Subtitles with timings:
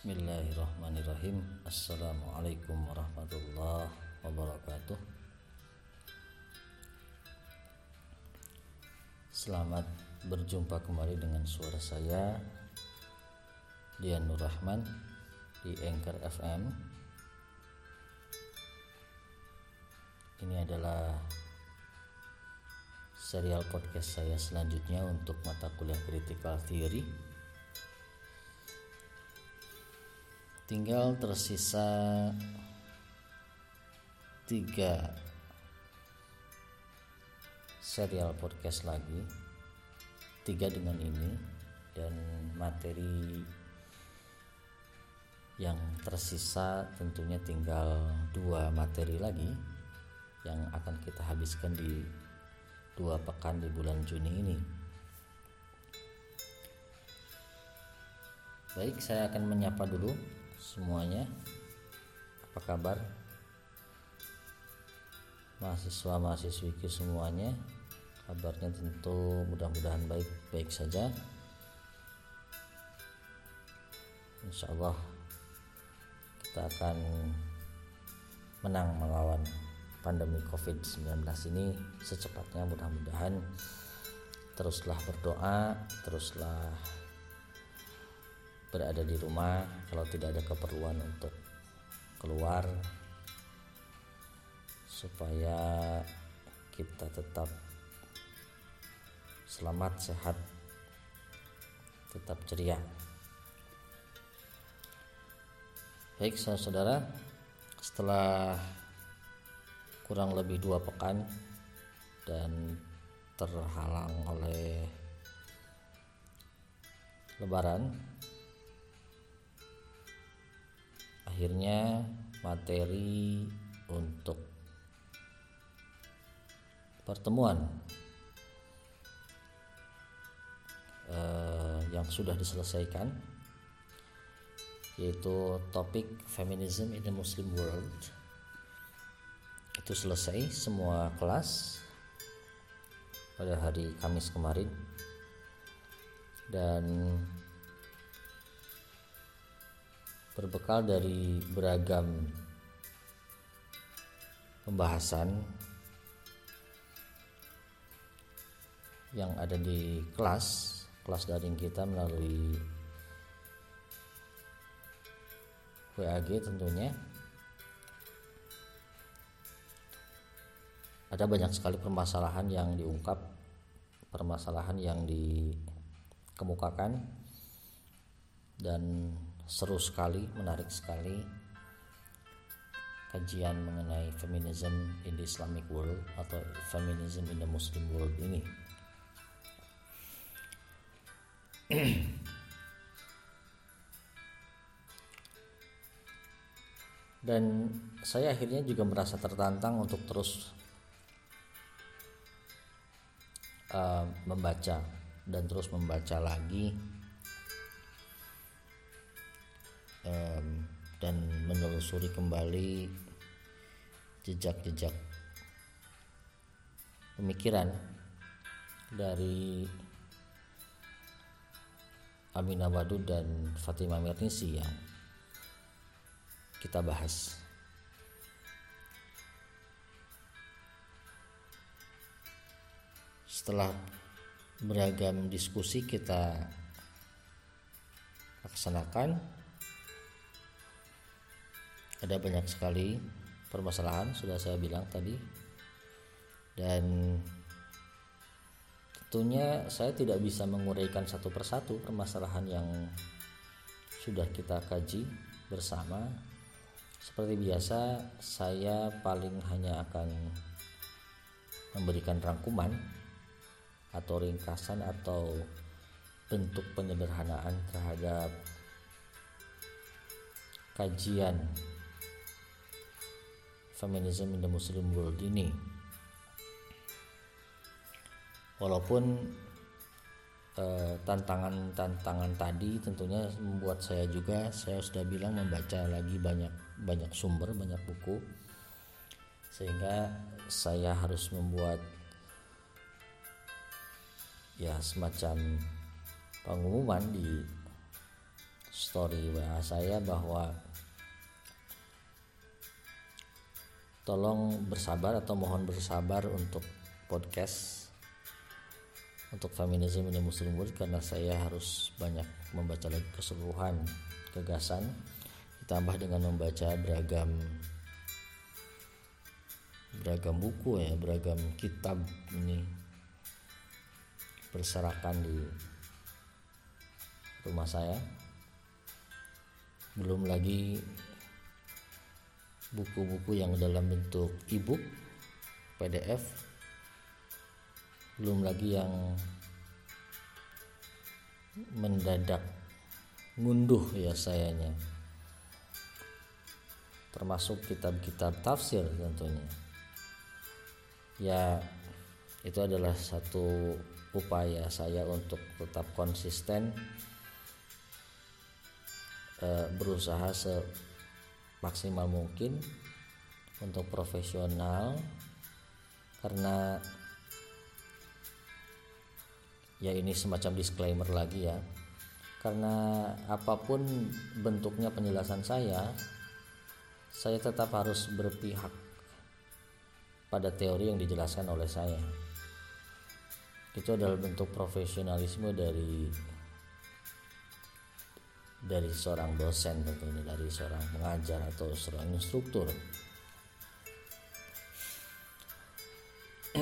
[0.00, 1.44] Bismillahirrahmanirrahim.
[1.60, 3.84] Assalamualaikum warahmatullahi
[4.24, 4.96] wabarakatuh.
[9.28, 9.84] Selamat
[10.24, 12.32] berjumpa kembali dengan suara saya
[14.00, 14.80] Dian Nur Rahman
[15.68, 16.72] di Anchor FM
[20.48, 21.12] Ini adalah
[23.20, 27.29] serial podcast saya selanjutnya untuk mata kuliah Critical Theory
[30.70, 32.30] tinggal tersisa
[34.46, 35.10] tiga
[37.82, 39.18] serial podcast lagi.
[40.46, 41.34] Tiga dengan ini
[41.90, 42.14] dan
[42.54, 43.42] materi
[45.58, 45.74] yang
[46.06, 49.50] tersisa tentunya tinggal dua materi lagi
[50.46, 51.98] yang akan kita habiskan di
[52.94, 54.56] dua pekan di bulan Juni ini.
[58.78, 60.14] Baik saya akan menyapa dulu
[60.60, 61.24] semuanya.
[62.52, 63.00] Apa kabar?
[65.64, 67.52] Mahasiswa mahasiswiku semuanya
[68.30, 71.10] kabarnya tentu mudah-mudahan baik-baik saja.
[74.46, 74.94] Insya Allah
[76.46, 76.96] kita akan
[78.62, 79.42] menang melawan
[80.06, 81.74] pandemi COVID-19 ini.
[82.06, 83.42] Secepatnya mudah-mudahan
[84.54, 85.74] teruslah berdoa
[86.06, 86.70] teruslah
[88.70, 91.34] berada di rumah kalau tidak ada keperluan untuk
[92.22, 92.62] keluar
[94.86, 95.98] supaya
[96.70, 97.50] kita tetap
[99.50, 100.36] selamat sehat
[102.14, 102.78] tetap ceria.
[106.20, 107.00] Baik saudara
[107.80, 108.54] setelah
[110.04, 111.24] kurang lebih dua pekan
[112.28, 112.76] dan
[113.40, 114.84] terhalang oleh
[117.40, 118.09] lebaran
[121.30, 122.02] akhirnya
[122.42, 123.46] materi
[123.86, 124.38] untuk
[127.06, 127.58] pertemuan
[131.10, 133.08] eh, yang sudah diselesaikan
[135.00, 138.00] yaitu topik feminism in the Muslim world.
[139.80, 141.80] Itu selesai semua kelas
[143.40, 144.68] pada hari Kamis kemarin.
[146.52, 146.84] Dan
[150.40, 152.24] berbekal dari beragam
[154.64, 155.36] pembahasan
[159.12, 162.56] yang ada di kelas kelas daring kita melalui
[166.00, 166.88] WAG tentunya.
[171.12, 173.18] Ada banyak sekali permasalahan yang diungkap
[174.08, 176.96] permasalahan yang dikemukakan
[178.56, 179.12] dan
[179.50, 181.18] seru sekali, menarik sekali
[183.10, 184.70] kajian mengenai feminism
[185.02, 186.38] in the Islamic world atau
[186.70, 188.46] feminism in the Muslim world ini.
[197.26, 197.66] Dan
[198.06, 200.54] saya akhirnya juga merasa tertantang untuk terus
[203.74, 204.80] uh, membaca
[205.28, 206.72] dan terus membaca lagi
[210.06, 210.64] um,
[211.00, 211.16] dan
[211.48, 212.88] menelusuri kembali
[214.24, 214.92] jejak-jejak
[217.16, 217.72] pemikiran
[218.92, 219.64] dari
[222.30, 223.26] Aminah Wadud dan
[223.58, 224.72] Fatimah Mernisi yang
[226.62, 227.34] kita bahas.
[233.26, 233.72] Setelah
[234.60, 236.36] beragam diskusi kita
[238.44, 239.39] laksanakan
[242.00, 242.96] ada banyak sekali
[243.52, 245.12] permasalahan sudah saya bilang tadi.
[246.56, 247.16] Dan
[249.08, 252.68] tentunya saya tidak bisa menguraikan satu persatu permasalahan yang
[254.00, 255.04] sudah kita kaji
[255.52, 256.08] bersama.
[257.00, 260.08] Seperti biasa saya paling hanya akan
[261.76, 262.70] memberikan rangkuman
[263.90, 265.34] atau ringkasan atau
[266.30, 268.30] bentuk penyederhanaan terhadap
[270.78, 271.34] kajian
[273.80, 275.48] feminism in the Muslim world ini.
[278.60, 279.16] Walaupun
[280.60, 286.52] eh, tantangan-tantangan eh, tadi tentunya membuat saya juga saya sudah bilang membaca lagi banyak
[286.84, 288.20] banyak sumber, banyak buku.
[289.48, 290.12] Sehingga
[290.52, 291.80] saya harus membuat
[294.60, 295.56] ya semacam
[296.44, 297.40] pengumuman di
[298.68, 300.52] story WA saya bahwa
[304.10, 306.66] tolong bersabar atau mohon bersabar untuk
[307.06, 307.86] podcast
[309.30, 313.78] untuk feminisme ini muslim world karena saya harus banyak membaca lagi keseluruhan
[314.34, 314.82] gagasan
[315.62, 317.38] ditambah dengan membaca beragam
[320.02, 322.02] beragam buku ya beragam kitab
[322.34, 322.66] ini
[324.50, 325.38] berserakan di
[327.46, 327.94] rumah saya.
[329.94, 330.82] Belum lagi
[332.70, 334.78] buku-buku yang dalam bentuk e-book,
[335.82, 336.22] PDF,
[338.20, 338.92] belum lagi yang
[341.74, 342.42] mendadak
[343.34, 344.70] ngunduh ya sayanya.
[347.10, 349.46] Termasuk kitab-kitab tafsir tentunya.
[351.18, 351.58] Ya
[352.46, 353.76] itu adalah satu
[354.14, 356.72] upaya saya untuk tetap konsisten
[359.42, 360.54] eh, berusaha se
[361.60, 362.56] maksimal mungkin
[363.60, 364.96] untuk profesional
[366.20, 366.80] karena
[369.80, 371.56] ya ini semacam disclaimer lagi ya.
[372.40, 373.84] Karena apa pun
[374.40, 375.92] bentuknya penjelasan saya
[377.12, 378.72] saya tetap harus berpihak
[380.30, 382.00] pada teori yang dijelaskan oleh saya.
[383.74, 386.08] Itu adalah bentuk profesionalisme dari
[388.60, 392.68] dari seorang dosen tentunya dari seorang pengajar atau seorang instruktur.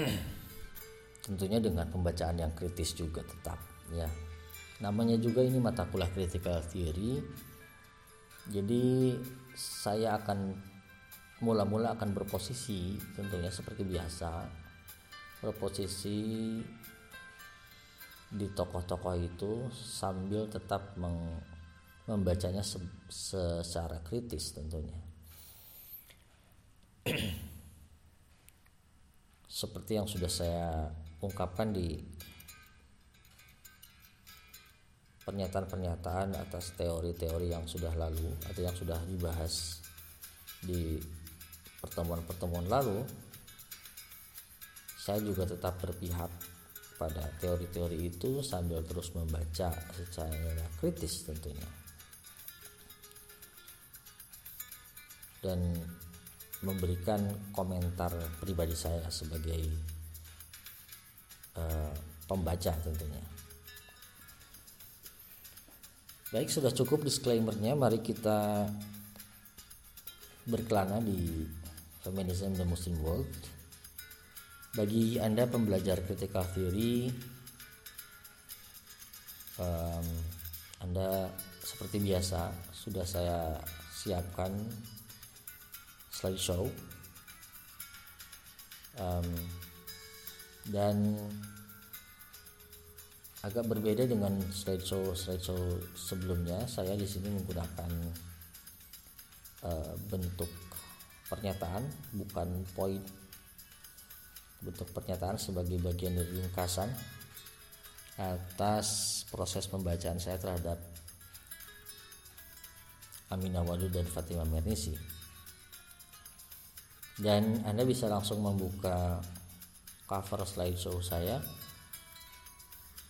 [1.28, 3.58] Tentunya dengan pembacaan yang kritis juga tetap
[3.90, 4.06] ya.
[4.78, 7.18] Namanya juga ini mata kuliah critical theory.
[8.48, 9.12] Jadi
[9.58, 10.54] saya akan
[11.42, 14.30] mula-mula akan berposisi tentunya seperti biasa
[15.38, 16.18] berposisi
[18.28, 21.38] di tokoh-tokoh itu sambil tetap meng
[22.08, 22.80] membacanya se
[23.12, 24.96] secara kritis tentunya.
[29.44, 30.88] Seperti yang sudah saya
[31.20, 32.00] ungkapkan di
[35.28, 39.84] pernyataan-pernyataan atas teori-teori yang sudah lalu atau yang sudah dibahas
[40.64, 40.96] di
[41.84, 43.04] pertemuan-pertemuan lalu,
[44.96, 46.32] saya juga tetap berpihak
[46.96, 51.77] pada teori-teori itu sambil terus membaca secara kritis tentunya.
[55.44, 55.58] Dan
[56.62, 57.22] memberikan
[57.54, 58.10] komentar
[58.42, 59.62] pribadi saya sebagai
[61.54, 61.94] uh,
[62.26, 63.22] pembaca tentunya.
[66.28, 67.72] Baik, sudah cukup disclaimernya.
[67.72, 68.68] Mari kita
[70.44, 71.46] berkelana di
[72.04, 73.32] Feminism the Muslim World.
[74.76, 77.08] Bagi Anda pembelajar critical theory,
[79.56, 80.06] um,
[80.84, 81.32] Anda
[81.64, 83.56] seperti biasa sudah saya
[83.92, 84.52] siapkan
[86.18, 86.66] slideshow
[88.98, 89.28] um,
[90.74, 91.14] dan
[93.46, 97.90] agak berbeda dengan slideshow slideshow sebelumnya saya di sini menggunakan
[99.62, 100.50] uh, bentuk
[101.30, 101.86] pernyataan
[102.18, 102.98] bukan poin.
[104.58, 106.90] Bentuk pernyataan sebagai bagian dari ringkasan
[108.18, 110.82] atas proses pembacaan saya terhadap
[113.30, 115.17] Aminah Wadud dan Fatimah Mernisi
[117.18, 119.18] dan Anda bisa langsung membuka
[120.06, 121.42] cover slideshow saya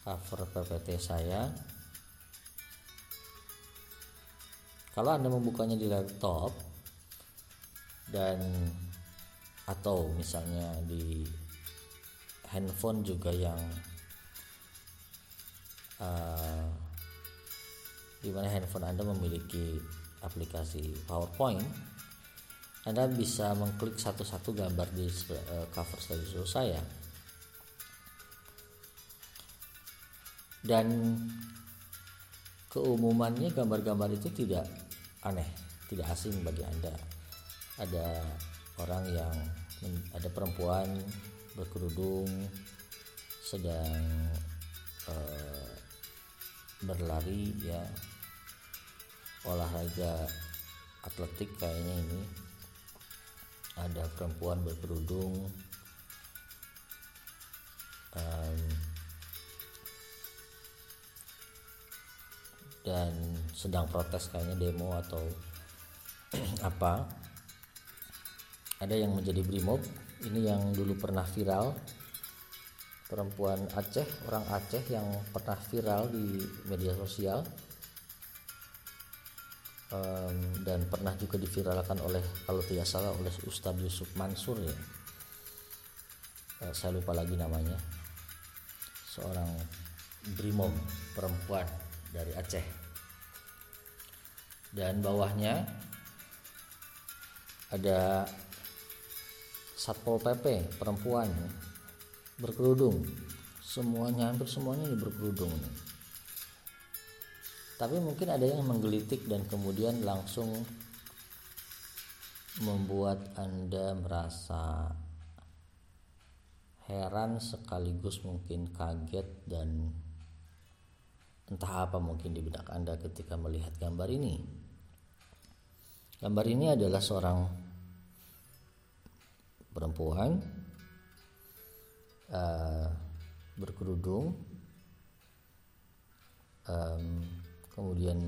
[0.09, 1.53] cover PPT saya.
[4.97, 6.57] Kalau Anda membukanya di laptop
[8.09, 8.41] dan
[9.69, 11.29] atau misalnya di
[12.49, 13.61] handphone juga yang
[16.01, 16.65] uh,
[18.25, 19.77] di mana handphone Anda memiliki
[20.25, 21.61] aplikasi PowerPoint
[22.89, 26.81] anda bisa mengklik satu-satu gambar di uh, cover slideshow saya.
[30.65, 30.89] Dan
[32.73, 34.65] keumumannya gambar-gambar itu tidak
[35.21, 35.45] aneh
[35.93, 36.97] tidak asing bagi Anda.
[37.77, 38.25] Ada
[38.81, 39.37] orang yang
[40.17, 40.89] ada perempuan
[41.61, 42.25] berkerudung
[43.45, 44.33] sedang
[45.13, 45.69] uh,
[46.89, 47.85] berlari ya.
[49.45, 50.25] Olahraga
[51.05, 52.21] atletik kayaknya ini
[53.79, 55.47] ada perempuan berkerudung
[58.19, 58.59] um,
[62.83, 63.13] dan
[63.53, 65.23] sedang protes kayaknya demo atau
[66.69, 67.05] apa.
[68.79, 69.83] Ada yang menjadi brimob.
[70.23, 71.75] Ini yang dulu pernah viral.
[73.09, 77.41] Perempuan Aceh orang Aceh yang pernah viral di media sosial
[79.93, 84.77] um, dan pernah juga diviralkan oleh kalau tidak salah oleh Ustadz Yusuf Mansur ya.
[86.65, 87.77] Uh, saya lupa lagi namanya.
[89.09, 89.49] Seorang
[90.37, 90.75] brimob
[91.17, 91.65] perempuan
[92.13, 92.67] dari Aceh.
[94.69, 95.65] Dan bawahnya
[97.73, 98.29] ada
[99.77, 101.33] satpol pp perempuan
[102.37, 103.01] berkerudung.
[103.65, 105.53] Semuanya hampir semuanya berkerudung
[107.79, 110.51] tapi mungkin ada yang menggelitik dan kemudian langsung
[112.59, 114.91] membuat anda merasa
[116.91, 119.95] heran sekaligus mungkin kaget dan
[121.47, 124.43] entah apa mungkin di benak anda ketika melihat gambar ini.
[126.19, 127.47] Gambar ini adalah seorang
[129.71, 130.35] perempuan
[132.35, 132.91] uh,
[133.55, 134.35] berkerudung
[136.67, 137.38] um,
[137.79, 138.19] kemudian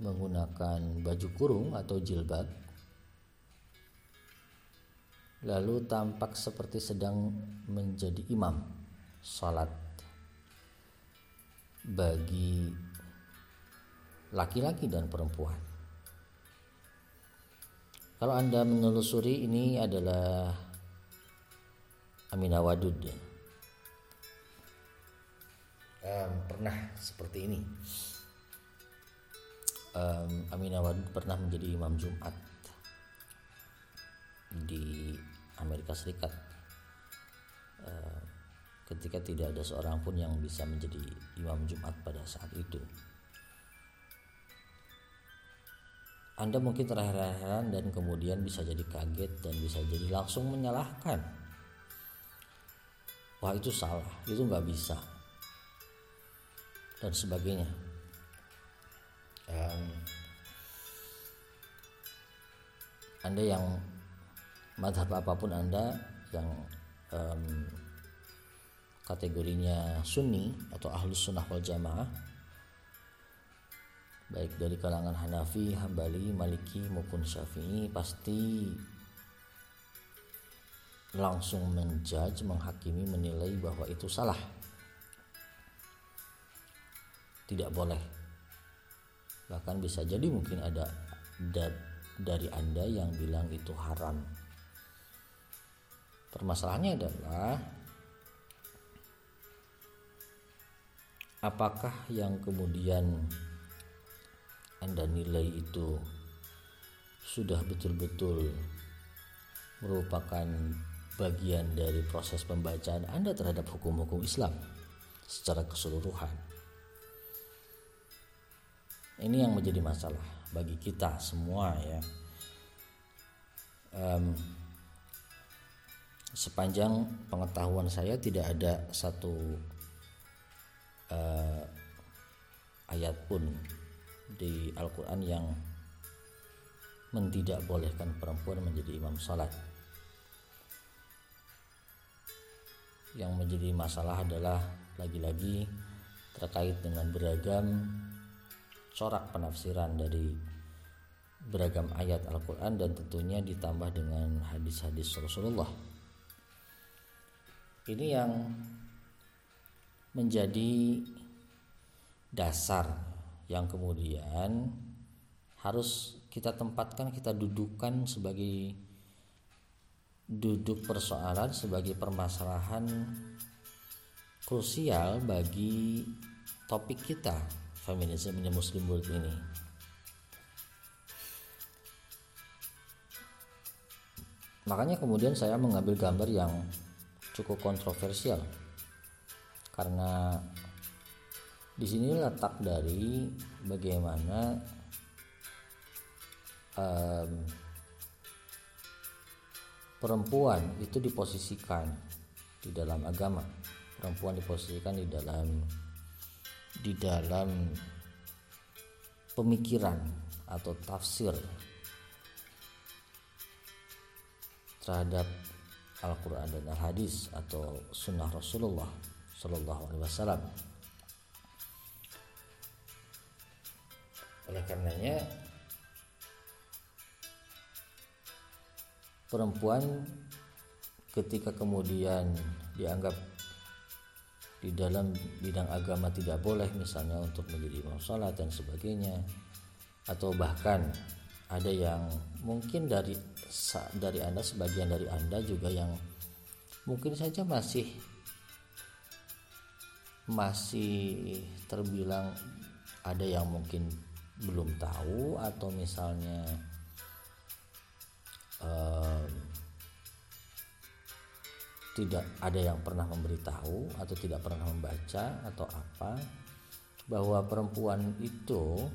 [0.00, 2.48] menggunakan baju kurung atau jilbab.
[5.44, 7.36] Lalu tampak seperti sedang
[7.68, 8.64] menjadi imam
[9.20, 9.68] salat.
[11.84, 12.72] Bagi
[14.32, 15.60] laki-laki dan perempuan.
[18.18, 20.56] Kalau Anda menelusuri ini adalah
[22.32, 23.27] Aminah Wadud ya.
[26.08, 27.60] Um, pernah seperti ini.
[29.92, 32.32] Um, Aminah Wadud pernah menjadi imam Jumat
[34.64, 35.12] di
[35.60, 36.32] Amerika Serikat.
[37.84, 38.24] Uh,
[38.88, 40.96] ketika tidak ada seorang pun yang bisa menjadi
[41.36, 42.80] imam Jumat pada saat itu.
[46.40, 51.20] Anda mungkin terheran-heran dan kemudian bisa jadi kaget dan bisa jadi langsung menyalahkan.
[53.44, 55.17] Wah itu salah, itu nggak bisa
[56.98, 57.68] dan sebagainya.
[59.48, 59.82] Um,
[63.24, 63.64] anda yang
[64.78, 65.96] madhab apa pun Anda
[66.30, 66.46] yang
[67.10, 67.66] um,
[69.02, 72.06] kategorinya Sunni atau Ahlus Sunnah wal Jamaah
[74.28, 78.68] baik dari kalangan Hanafi, Hambali, Maliki maupun Syafi'i pasti
[81.16, 84.36] langsung menjudge, menghakimi, menilai bahwa itu salah.
[87.48, 88.02] Tidak boleh.
[89.48, 90.84] Bahkan bisa jadi mungkin ada
[92.20, 94.20] dari Anda yang bilang itu haram.
[96.28, 97.56] Permasalahannya adalah
[101.40, 103.24] apakah yang kemudian
[104.78, 105.98] anda nilai itu
[107.18, 108.46] sudah betul-betul
[109.82, 110.46] merupakan
[111.18, 114.54] bagian dari proses pembacaan Anda terhadap hukum-hukum Islam
[115.26, 116.47] secara keseluruhan.
[119.18, 120.22] Ini yang menjadi masalah
[120.54, 122.00] bagi kita semua ya.
[123.98, 124.30] Um,
[126.30, 129.58] sepanjang pengetahuan saya tidak ada satu
[131.10, 131.62] uh,
[132.94, 133.42] ayat pun
[134.38, 135.44] di Al-Quran yang
[137.66, 139.50] bolehkan perempuan menjadi imam salat.
[143.18, 144.62] Yang menjadi masalah adalah
[144.94, 145.66] lagi-lagi
[146.38, 147.66] terkait dengan beragam
[148.98, 150.34] corak penafsiran dari
[151.38, 155.70] beragam ayat Al-Quran dan tentunya ditambah dengan hadis-hadis Rasulullah.
[157.86, 158.32] Ini yang
[160.18, 160.98] menjadi
[162.34, 162.90] dasar
[163.46, 164.66] yang kemudian
[165.62, 168.74] harus kita tempatkan kita dudukkan sebagai
[170.28, 172.84] duduk persoalan sebagai permasalahan
[174.44, 176.04] krusial bagi
[176.68, 179.32] topik kita feminisme ini muslim world ini.
[184.68, 186.52] Makanya kemudian saya mengambil gambar yang
[187.32, 188.36] cukup kontroversial.
[189.72, 190.36] Karena
[191.72, 193.24] di sini letak dari
[193.64, 194.60] bagaimana
[196.76, 197.30] um,
[199.96, 201.88] perempuan itu diposisikan
[202.60, 203.40] di dalam agama.
[203.96, 205.64] Perempuan diposisikan di dalam
[206.82, 207.70] di dalam
[209.34, 209.98] pemikiran
[210.48, 211.34] atau tafsir
[214.82, 215.26] terhadap
[216.02, 218.88] Al-Quran dan Al-Hadis atau Sunnah Rasulullah
[219.34, 220.42] Sallallahu Alaihi Wasallam.
[224.48, 225.16] oleh karenanya
[229.28, 229.84] perempuan
[231.12, 232.32] ketika kemudian
[232.80, 233.12] dianggap
[234.58, 239.22] di dalam bidang agama tidak boleh misalnya untuk menjadi imam sholat dan sebagainya.
[240.08, 240.88] Atau bahkan
[241.48, 242.08] ada yang
[242.44, 243.16] mungkin dari
[243.96, 245.92] dari anda sebagian dari anda juga yang
[246.84, 247.88] mungkin saja masih
[250.28, 252.36] masih terbilang
[253.00, 253.88] ada yang mungkin
[254.44, 256.44] belum tahu atau misalnya
[261.98, 266.14] tidak ada yang pernah memberitahu atau tidak pernah membaca atau apa
[267.10, 268.86] bahwa perempuan itu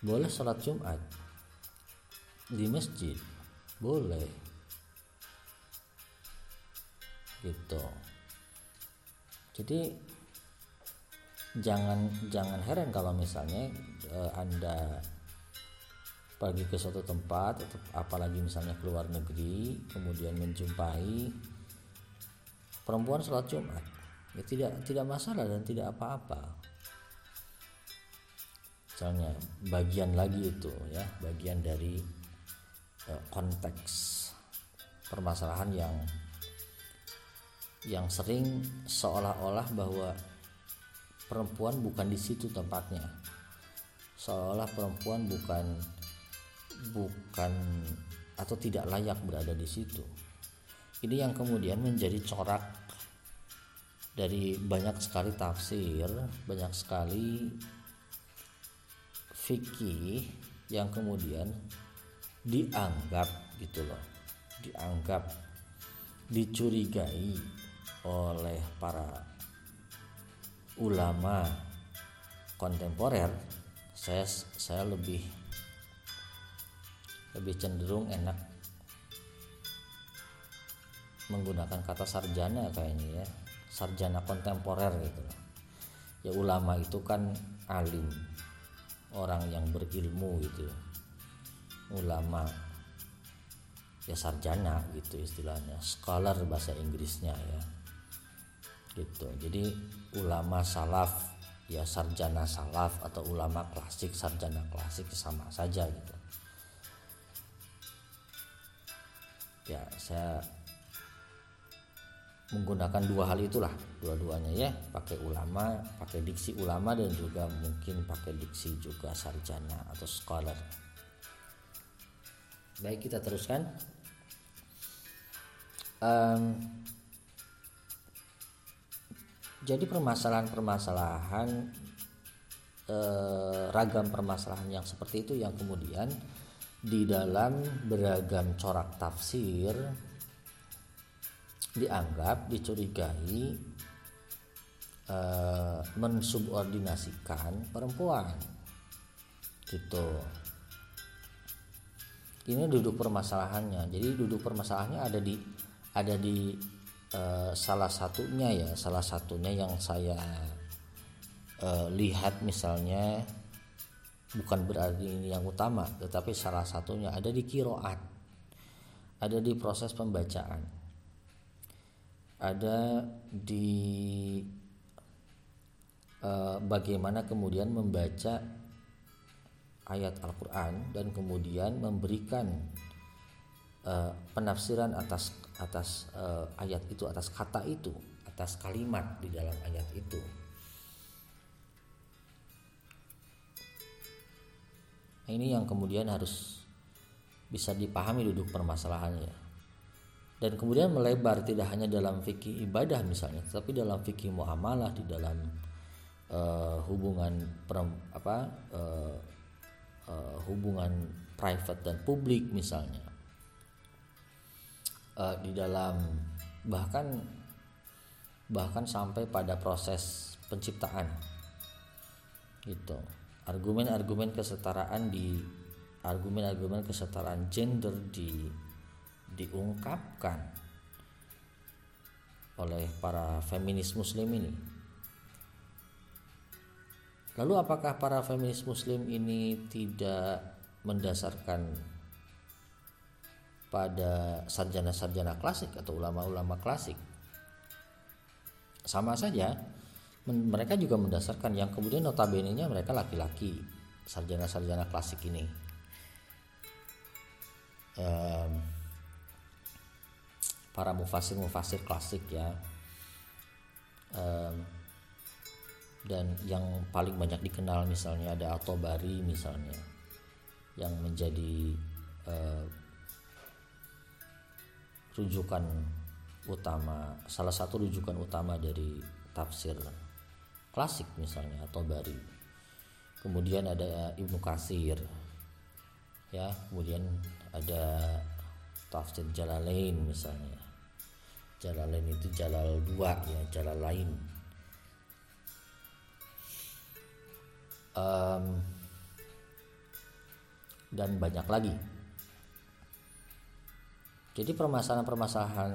[0.00, 0.96] boleh sholat Jumat
[2.48, 3.12] di masjid.
[3.76, 4.24] Boleh.
[7.44, 7.84] Gitu.
[9.60, 9.92] Jadi
[11.60, 13.68] jangan jangan heran kalau misalnya
[14.16, 14.96] uh, anda
[16.36, 21.32] pergi ke suatu tempat atau apalagi misalnya keluar negeri kemudian menjumpai
[22.86, 23.82] perempuan sholat Jumat.
[24.38, 26.38] Ya tidak tidak masalah dan tidak apa-apa.
[28.86, 29.34] Misalnya
[29.68, 31.98] bagian lagi itu ya bagian dari
[33.10, 33.92] uh, konteks
[35.10, 35.94] permasalahan yang
[37.84, 40.14] yang sering seolah-olah bahwa
[41.26, 43.04] perempuan bukan di situ tempatnya.
[44.16, 45.64] Seolah perempuan bukan
[46.96, 47.52] bukan
[48.36, 50.15] atau tidak layak berada di situ
[51.04, 52.62] ini yang kemudian menjadi corak
[54.16, 56.08] dari banyak sekali tafsir
[56.48, 57.52] banyak sekali
[59.36, 60.24] fikih
[60.72, 61.52] yang kemudian
[62.46, 63.28] dianggap
[63.60, 64.00] gitu loh
[64.64, 65.28] dianggap
[66.26, 67.36] dicurigai
[68.06, 69.06] oleh para
[70.78, 71.46] ulama
[72.58, 73.30] kontemporer.
[73.96, 75.22] Saya saya lebih
[77.36, 78.55] lebih cenderung enak
[81.30, 83.26] menggunakan kata sarjana kayaknya ya.
[83.70, 85.22] Sarjana kontemporer gitu.
[86.26, 87.34] Ya ulama itu kan
[87.70, 88.06] alim
[89.14, 90.66] orang yang berilmu gitu.
[91.94, 92.46] Ulama
[94.06, 95.78] ya sarjana gitu istilahnya.
[95.82, 97.62] Scholar bahasa Inggrisnya ya.
[98.94, 99.26] Gitu.
[99.42, 99.64] Jadi
[100.16, 101.36] ulama salaf
[101.66, 106.14] ya sarjana salaf atau ulama klasik sarjana klasik sama saja gitu.
[109.66, 110.38] Ya saya
[112.46, 114.70] menggunakan dua hal itulah dua-duanya ya.
[114.70, 120.58] Pakai ulama pakai diksi ulama dan juga mungkin pakai diksi juga sarjana atau scholar.
[122.82, 123.64] Baik kita teruskan.
[125.96, 126.54] Um,
[129.66, 131.48] jadi permasalahan-permasalahan
[132.86, 136.06] eh, ragam permasalahan yang seperti itu yang kemudian
[136.78, 137.58] di dalam
[137.90, 139.74] beragam corak tafsir
[141.76, 143.42] dianggap dicurigai
[145.12, 148.26] eh, mensubordinasikan perempuan.
[149.66, 150.06] Gitu.
[152.46, 153.90] Ini duduk permasalahannya.
[153.90, 155.34] Jadi duduk permasalahannya ada di
[155.96, 156.54] ada di
[157.16, 160.18] Eh, salah satunya ya salah satunya yang saya
[161.62, 163.22] uh, lihat misalnya
[164.34, 168.00] bukan berarti ini yang utama tetapi salah satunya ada di kiroat
[169.22, 170.60] ada di proses pembacaan
[172.36, 173.00] ada
[173.32, 174.38] di
[176.20, 178.44] uh, bagaimana kemudian membaca
[179.88, 182.50] ayat Al-Quran dan kemudian memberikan
[183.88, 187.94] uh, penafsiran atas atas uh, ayat itu atas kata itu
[188.28, 190.20] atas kalimat di dalam ayat itu.
[195.26, 196.62] Nah, ini yang kemudian harus
[197.48, 199.45] bisa dipahami duduk permasalahannya
[200.36, 205.40] dan kemudian melebar tidak hanya dalam fikih ibadah misalnya tapi dalam fikih muamalah di dalam
[206.30, 207.82] uh, hubungan per,
[208.14, 208.36] apa
[208.74, 209.16] uh,
[210.10, 210.92] uh, hubungan
[211.36, 213.04] private dan publik misalnya.
[215.16, 215.96] Uh, di dalam
[216.68, 217.08] bahkan
[218.52, 221.08] bahkan sampai pada proses penciptaan.
[222.66, 222.98] Gitu.
[223.46, 225.38] Argumen-argumen kesetaraan di
[226.02, 228.46] argumen-argumen kesetaraan gender di
[229.36, 230.38] diungkapkan
[232.56, 234.52] oleh para feminis muslim ini.
[237.36, 240.40] Lalu apakah para feminis muslim ini tidak
[240.88, 241.68] mendasarkan
[243.68, 246.96] pada sarjana-sarjana klasik atau ulama-ulama klasik?
[248.88, 249.52] Sama saja
[250.26, 253.62] mereka juga mendasarkan yang kemudian notabene nya mereka laki-laki
[254.06, 255.46] sarjana-sarjana klasik ini
[260.76, 262.52] para mufasir-mufasir klasik ya.
[264.12, 264.60] Um,
[266.06, 266.62] dan yang
[266.94, 269.74] paling banyak dikenal misalnya ada Atobari misalnya
[270.78, 271.74] yang menjadi
[272.28, 272.62] uh,
[275.18, 275.64] rujukan
[276.46, 279.02] utama salah satu rujukan utama dari
[279.34, 279.74] tafsir
[280.70, 282.14] klasik misalnya atau bari
[283.18, 285.02] kemudian ada Ibnu Kasir
[286.30, 286.52] ya.
[286.68, 287.02] Kemudian
[287.50, 288.04] ada
[288.92, 290.65] tafsir Jalalain misalnya
[291.56, 294.08] Jalalain itu Jalal dua ya Jalal lain.
[297.96, 298.60] Um,
[300.92, 301.74] dan banyak lagi.
[304.36, 305.72] Jadi permasalahan-permasalahan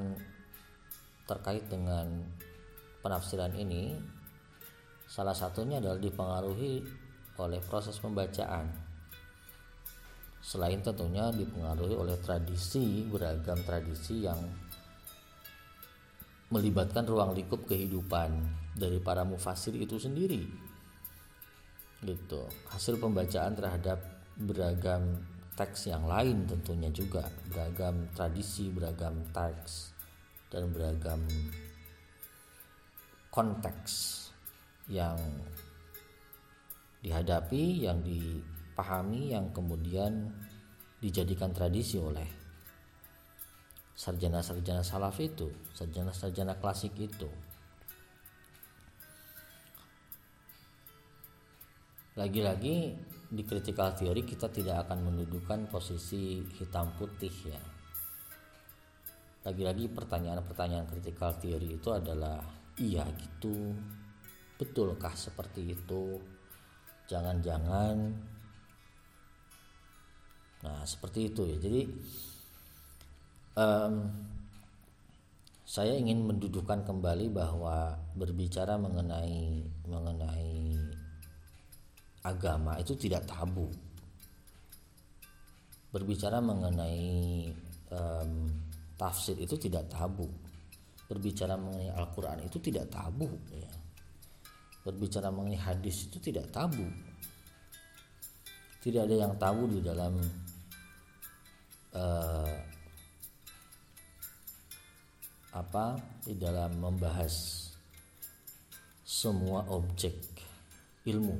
[1.26, 2.06] terkait dengan
[3.02, 3.98] penafsiran ini
[5.10, 6.86] salah satunya adalah dipengaruhi
[7.42, 8.70] oleh proses pembacaan.
[10.42, 14.38] Selain tentunya dipengaruhi oleh tradisi beragam tradisi yang
[16.52, 18.44] melibatkan ruang lingkup kehidupan
[18.76, 20.44] dari para mufasir itu sendiri.
[22.04, 22.42] Gitu.
[22.68, 24.04] Hasil pembacaan terhadap
[24.36, 25.16] beragam
[25.56, 27.24] teks yang lain tentunya juga.
[27.48, 29.96] Beragam tradisi beragam teks
[30.52, 31.24] dan beragam
[33.32, 34.28] konteks
[34.92, 35.16] yang
[37.00, 40.28] dihadapi yang dipahami yang kemudian
[41.00, 42.41] dijadikan tradisi oleh
[44.02, 45.46] sarjana-sarjana salaf itu
[45.78, 47.30] sarjana-sarjana klasik itu.
[52.18, 52.98] Lagi-lagi
[53.30, 57.62] di critical theory kita tidak akan mendudukan posisi hitam putih ya.
[59.46, 62.42] Lagi-lagi pertanyaan-pertanyaan critical theory itu adalah
[62.82, 63.78] iya gitu.
[64.58, 66.18] Betulkah seperti itu?
[67.06, 67.98] Jangan-jangan.
[70.66, 71.58] Nah seperti itu ya.
[71.58, 71.82] Jadi
[73.56, 73.96] um,
[75.72, 80.76] saya ingin mendudukan kembali bahwa berbicara mengenai mengenai
[82.28, 83.72] agama itu tidak tabu.
[85.92, 87.48] Berbicara mengenai
[87.92, 88.52] um,
[89.00, 90.28] tafsir itu tidak tabu.
[91.08, 93.32] Berbicara mengenai Al-Quran itu tidak tabu.
[93.52, 93.72] Ya.
[94.84, 96.84] Berbicara mengenai hadis itu tidak tabu.
[98.84, 100.20] Tidak ada yang tabu di dalam
[101.96, 102.71] uh,
[105.52, 107.68] apa di dalam membahas
[109.04, 110.16] semua objek
[111.04, 111.36] ilmu.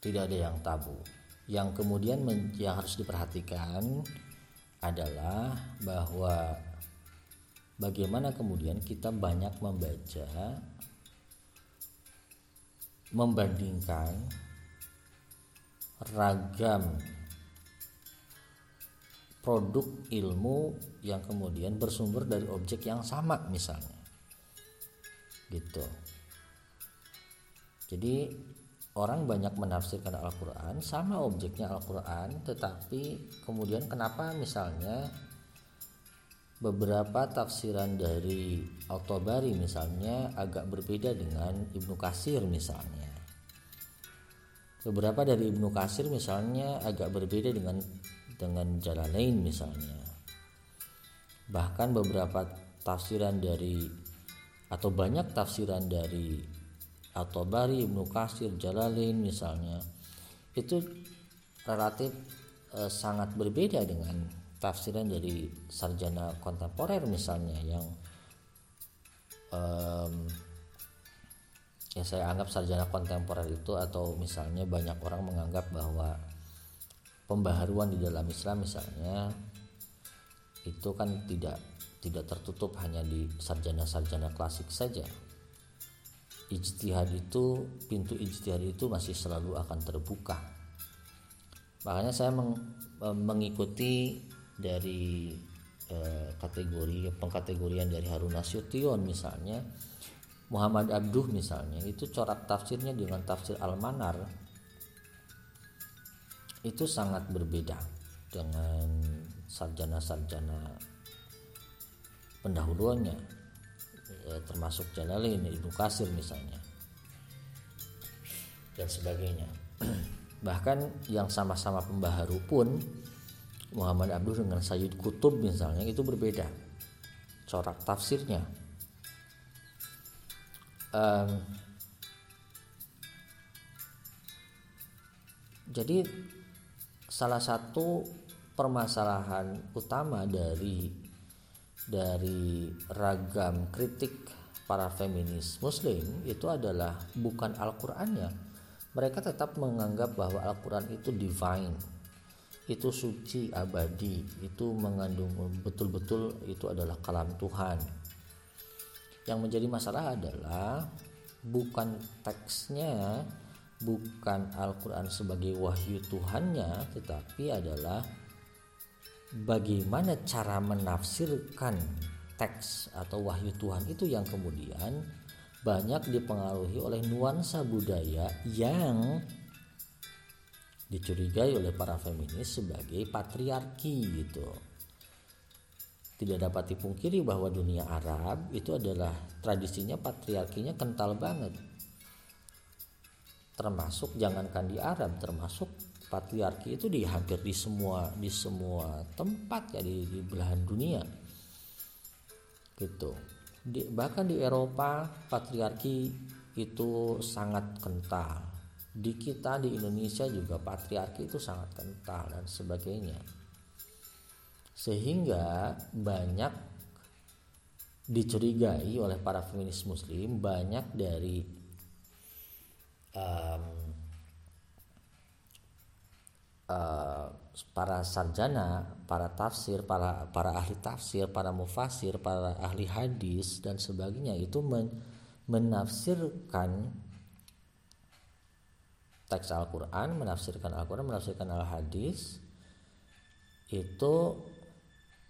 [0.00, 0.94] Tidak ada yang tabu.
[1.50, 2.22] Yang kemudian
[2.56, 4.06] yang harus diperhatikan
[4.80, 6.56] adalah bahwa
[7.76, 10.30] bagaimana kemudian kita banyak membaca
[13.10, 14.14] membandingkan
[16.14, 16.96] ragam
[19.40, 23.96] produk ilmu yang kemudian bersumber dari objek yang sama misalnya.
[25.48, 25.84] Gitu.
[27.90, 28.30] Jadi
[28.94, 33.02] orang banyak menafsirkan Al-Quran sama objeknya Al-Quran tetapi
[33.42, 35.10] kemudian kenapa misalnya
[36.60, 38.60] beberapa tafsiran dari
[38.92, 43.08] Al-Tabari misalnya agak berbeda dengan Ibnu Kasir misalnya.
[44.84, 47.80] Beberapa dari Ibnu Kasir misalnya agak berbeda dengan
[48.40, 50.00] dengan Jalalain misalnya.
[51.52, 52.48] Bahkan beberapa
[52.80, 53.84] tafsiran dari
[54.72, 56.40] atau banyak tafsiran dari
[57.10, 59.82] atau Bari Ibnu Kasir Jalalain misalnya
[60.54, 60.78] itu
[61.66, 62.14] relatif
[62.70, 64.14] e, sangat berbeda dengan
[64.62, 67.82] tafsiran dari sarjana kontemporer misalnya yang
[69.50, 70.30] um,
[71.98, 76.14] yang saya anggap sarjana kontemporer itu atau misalnya banyak orang menganggap bahwa
[77.30, 79.30] pembaharuan di dalam Islam misalnya
[80.66, 81.62] itu kan tidak
[82.02, 85.06] tidak tertutup hanya di sarjana-sarjana klasik saja.
[86.50, 90.34] Ijtihad itu pintu ijtihad itu masih selalu akan terbuka.
[91.86, 92.58] Makanya saya meng,
[92.98, 94.18] e, mengikuti
[94.60, 95.32] dari
[95.88, 99.64] eh, kategori pengkategorian dari Harun Nasution misalnya
[100.52, 104.39] Muhammad Abduh misalnya itu corak tafsirnya dengan tafsir Al-Manar
[106.60, 107.76] itu sangat berbeda
[108.30, 108.86] dengan
[109.48, 110.76] sarjana-sarjana
[112.44, 113.16] pendahuluannya
[114.28, 116.60] ya, termasuk Jalalain Ibnu Kasir misalnya
[118.78, 119.48] dan sebagainya.
[120.46, 122.80] Bahkan yang sama-sama pembaharu pun
[123.76, 126.48] Muhammad Abdul dengan Sayyid Kutub misalnya itu berbeda
[127.50, 128.42] corak tafsirnya.
[130.90, 131.38] Um,
[135.70, 136.02] jadi
[137.10, 138.06] salah satu
[138.54, 140.86] permasalahan utama dari
[141.90, 144.30] dari ragam kritik
[144.70, 148.30] para feminis muslim itu adalah bukan Al-Qur'annya.
[148.94, 151.74] Mereka tetap menganggap bahwa Al-Qur'an itu divine.
[152.70, 155.34] Itu suci abadi, itu mengandung
[155.66, 157.82] betul-betul itu adalah kalam Tuhan.
[159.26, 160.86] Yang menjadi masalah adalah
[161.42, 163.26] bukan teksnya,
[163.80, 168.04] bukan Al-Qur'an sebagai wahyu Tuhannya, tetapi adalah
[169.44, 171.80] bagaimana cara menafsirkan
[172.36, 175.04] teks atau wahyu Tuhan itu yang kemudian
[175.60, 179.20] banyak dipengaruhi oleh nuansa budaya yang
[180.88, 184.48] dicurigai oleh para feminis sebagai patriarki gitu.
[186.20, 191.69] Tidak dapat dipungkiri bahwa dunia Arab itu adalah tradisinya patriarkinya kental banget.
[193.60, 195.68] Termasuk jangankan di Arab, termasuk
[196.08, 201.04] patriarki itu di hampir di semua di semua tempat ya di, di belahan dunia.
[202.72, 203.12] Gitu.
[203.60, 206.08] Di, bahkan di Eropa patriarki
[206.56, 208.48] itu sangat kental.
[208.96, 213.20] Di kita di Indonesia juga patriarki itu sangat kental dan sebagainya.
[214.72, 216.52] Sehingga banyak
[218.08, 221.59] dicurigai oleh para feminis muslim banyak dari
[223.16, 223.64] um,
[226.70, 227.28] uh,
[227.74, 234.38] para sarjana, para tafsir, para para ahli tafsir, para mufasir, para ahli hadis dan sebagainya
[234.38, 234.90] itu men,
[235.50, 236.94] menafsirkan
[239.30, 242.42] teks Al-Qur'an, menafsirkan Al-Qur'an, menafsirkan Al-Hadis
[243.70, 244.14] itu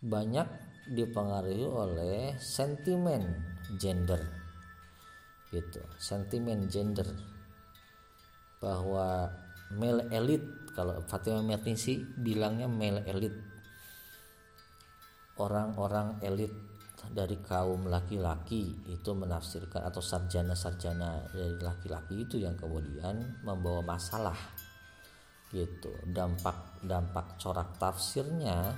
[0.00, 0.48] banyak
[0.96, 3.36] dipengaruhi oleh sentimen
[3.76, 4.24] gender
[5.52, 5.84] gitu.
[6.00, 7.04] Sentimen gender
[8.60, 9.32] bahwa
[9.72, 13.40] male elite kalau Fatima Mertisi bilangnya male elite.
[15.40, 16.52] Orang-orang elit
[17.08, 24.36] dari kaum laki-laki itu menafsirkan atau sarjana-sarjana dari laki-laki itu yang kemudian membawa masalah
[25.48, 25.88] gitu.
[26.04, 28.76] Dampak dampak corak tafsirnya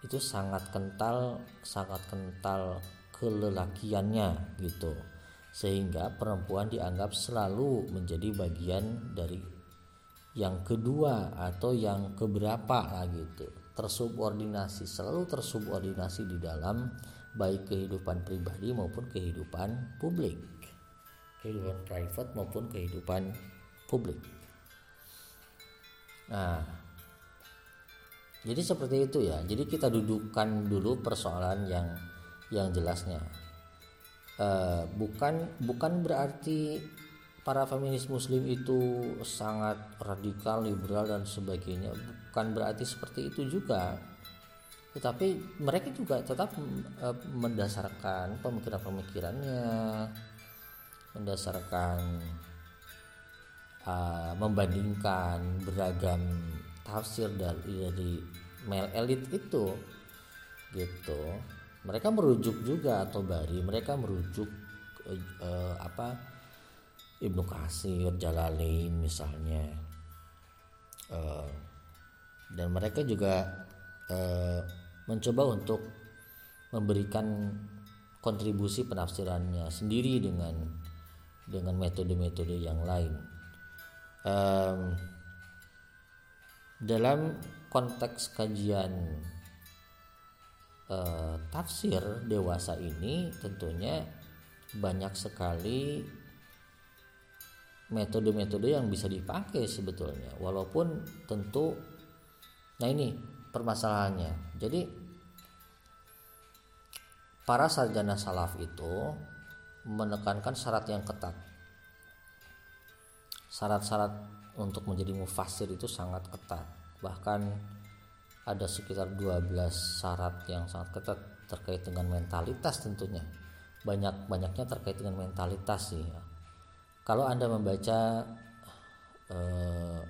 [0.00, 2.80] itu sangat kental sangat kental
[3.12, 4.96] kelelakiannya gitu
[5.50, 9.42] sehingga perempuan dianggap selalu menjadi bagian dari
[10.38, 13.50] yang kedua atau yang keberapa lah gitu.
[13.74, 16.86] Tersubordinasi selalu tersubordinasi di dalam
[17.34, 20.38] baik kehidupan pribadi maupun kehidupan publik.
[21.42, 23.34] Kehidupan private maupun kehidupan
[23.90, 24.22] publik.
[26.30, 26.62] Nah
[28.40, 29.42] jadi seperti itu ya.
[29.42, 31.86] Jadi kita dudukkan dulu persoalan yang
[32.54, 33.18] yang jelasnya
[34.40, 36.80] uh, bukan bukan berarti
[37.44, 38.80] para feminis muslim itu
[39.24, 41.92] sangat radikal, liberal dan sebagainya.
[42.32, 44.00] Bukan berarti seperti itu juga.
[44.90, 46.50] Tetapi mereka juga tetap
[47.04, 49.62] uh, mendasarkan pemikiran-pemikirannya
[51.10, 51.98] mendasarkan
[53.86, 56.22] uh, membandingkan beragam
[56.86, 58.12] tafsir dari dari
[58.66, 59.74] male elite itu
[60.70, 61.22] gitu
[61.84, 64.48] mereka merujuk juga atau bari mereka merujuk
[65.08, 66.16] uh, uh, apa
[67.20, 69.68] Ibnu Kasir, Jalalain misalnya.
[71.10, 71.48] Uh,
[72.50, 73.66] dan mereka juga
[74.08, 74.60] uh,
[75.04, 75.80] mencoba untuk
[76.72, 77.52] memberikan
[78.24, 80.54] kontribusi penafsirannya sendiri dengan
[81.50, 83.12] dengan metode-metode yang lain.
[84.22, 84.94] Um,
[86.80, 87.36] dalam
[87.68, 89.20] konteks kajian
[90.90, 94.02] uh, tafsir dewasa ini tentunya
[94.74, 96.02] banyak sekali
[97.90, 100.34] metode-metode yang bisa dipakai sebetulnya.
[100.38, 101.74] Walaupun tentu
[102.78, 103.14] nah ini
[103.50, 104.58] permasalahannya.
[104.58, 104.80] Jadi
[107.42, 109.14] para sarjana salaf itu
[109.90, 111.34] menekankan syarat yang ketat.
[113.50, 114.14] Syarat-syarat
[114.54, 116.62] untuk menjadi mufasir itu sangat ketat.
[117.02, 117.40] Bahkan
[118.48, 121.18] ada sekitar 12 syarat yang sangat ketat
[121.50, 123.20] terkait dengan mentalitas tentunya.
[123.84, 126.20] Banyak-banyaknya terkait dengan mentalitas sih ya.
[127.04, 128.22] Kalau anda membaca
[129.32, 130.00] uh,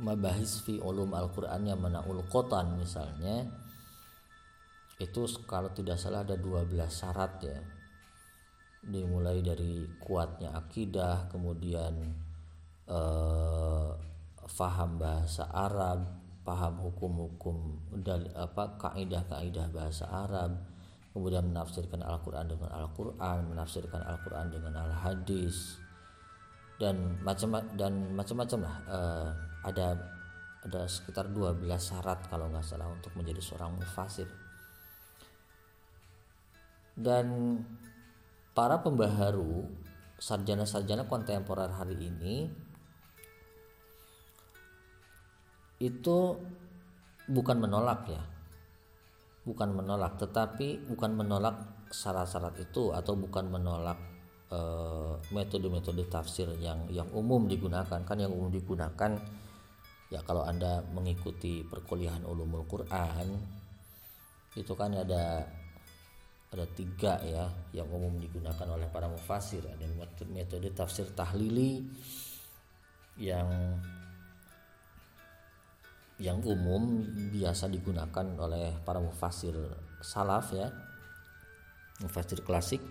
[0.00, 3.44] mabahis fi ulum Al-Quran yang menaul kotan misalnya
[5.00, 7.60] itu kalau tidak salah ada 12 syarat ya.
[8.80, 12.00] Dimulai dari kuatnya akidah kemudian
[12.88, 13.90] eh,
[14.50, 20.58] faham bahasa Arab paham hukum-hukum dan apa kaidah-kaidah bahasa Arab
[21.14, 25.78] kemudian menafsirkan Al-Quran dengan Al-Quran menafsirkan Al-Quran dengan Al-Hadis
[26.80, 29.28] dan macam dan macam-macam lah uh,
[29.68, 30.00] ada
[30.60, 34.28] ada sekitar 12 syarat kalau nggak salah untuk menjadi seorang mufasir.
[36.92, 37.56] Dan
[38.52, 39.64] para pembaharu
[40.20, 42.52] sarjana-sarjana kontemporer hari ini
[45.80, 46.36] itu
[47.26, 48.22] bukan menolak ya.
[49.40, 53.98] Bukan menolak tetapi bukan menolak syarat-syarat itu atau bukan menolak
[54.52, 58.04] eh, metode-metode tafsir yang yang umum digunakan.
[58.04, 59.16] Kan yang umum digunakan
[60.12, 63.38] ya kalau anda mengikuti perkuliahan ulumul Quran
[64.58, 65.46] itu kan ada
[66.50, 69.62] ada tiga ya yang umum digunakan oleh para mufasir.
[69.64, 69.86] Ada
[70.28, 71.86] metode tafsir tahlili
[73.16, 73.48] yang
[76.20, 77.00] yang umum
[77.32, 79.56] biasa digunakan oleh para mufasir
[80.04, 80.68] salaf ya
[82.04, 82.84] mufasir klasik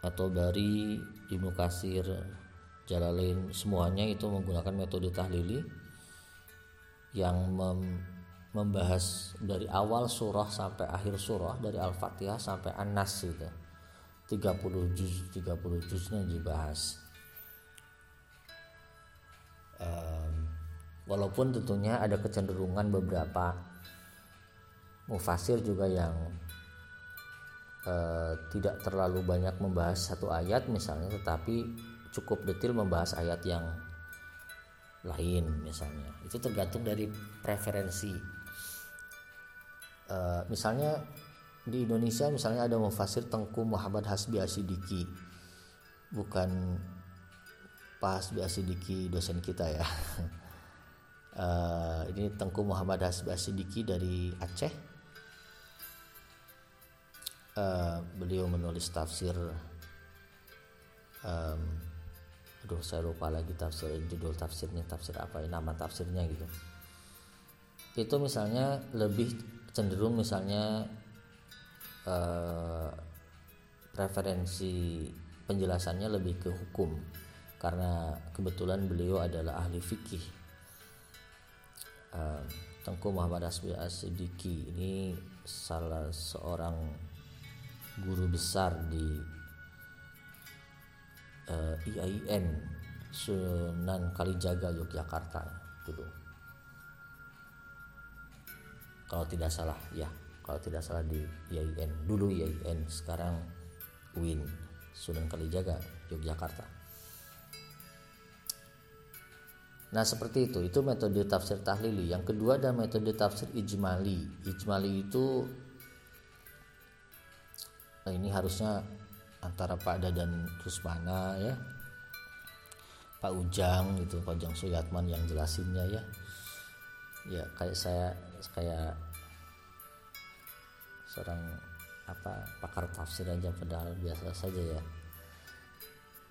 [0.00, 0.96] atau dari
[1.28, 2.06] Ibnu Kasir
[2.88, 5.62] Jalalain semuanya itu menggunakan metode tahlili
[7.14, 8.02] yang mem
[8.50, 13.46] membahas dari awal surah sampai akhir surah dari Al-Fatihah sampai An-Nas itu.
[14.26, 16.98] 30 juz 30 juznya dibahas
[21.10, 23.58] walaupun tentunya ada kecenderungan beberapa
[25.10, 26.14] mufasir juga yang
[27.82, 31.66] uh, tidak terlalu banyak membahas satu ayat misalnya tetapi
[32.14, 33.66] cukup detail membahas ayat yang
[35.02, 36.14] lain misalnya.
[36.22, 37.10] Itu tergantung dari
[37.42, 38.14] preferensi.
[40.10, 41.02] Uh, misalnya
[41.66, 45.10] di Indonesia misalnya ada mufasir Tengku Muhammad Hasbi Asidiki.
[46.10, 46.78] Bukan
[47.98, 49.86] Pak Hasbi Asidiki dosen kita ya
[51.36, 54.72] uh, ini Tengku Muhammad Hasbi Asidiki dari Aceh.
[57.50, 59.34] Uh, beliau menulis tafsir
[61.26, 61.60] um,
[62.60, 66.46] aduh saya lupa lagi tafsir judul tafsirnya tafsir apa nama tafsirnya gitu.
[67.96, 69.34] Itu misalnya lebih
[69.74, 70.86] cenderung misalnya
[72.06, 72.90] eh,
[73.90, 75.08] preferensi
[75.48, 76.94] penjelasannya lebih ke hukum.
[77.60, 80.39] Karena kebetulan beliau adalah ahli fikih
[82.80, 86.74] Tengku Muhammad Asbi Asidiki ini salah seorang
[88.00, 89.20] guru besar di
[91.46, 92.50] eh, IAIN
[93.12, 95.42] Sunan Kalijaga Yogyakarta
[95.84, 96.06] dulu.
[99.04, 100.08] Kalau tidak salah ya
[100.40, 101.20] kalau tidak salah di
[101.52, 103.38] IAIN dulu IAIN sekarang
[104.16, 104.42] UIN
[104.96, 105.76] Sunan Kalijaga
[106.08, 106.79] Yogyakarta
[109.90, 112.10] Nah seperti itu, itu metode tafsir tahlili.
[112.10, 114.46] Yang kedua ada metode tafsir ijmali.
[114.46, 115.46] Ijmali itu
[118.00, 118.80] nah ini harusnya
[119.44, 121.52] antara Pak Dadan Rusmana ya,
[123.20, 126.02] Pak Ujang gitu, Pak Ujang Suyatman yang jelasinnya ya
[127.28, 128.16] ya kayak saya
[128.56, 128.96] kayak
[131.10, 131.40] seorang
[132.08, 134.80] apa pakar tafsir aja padahal biasa saja ya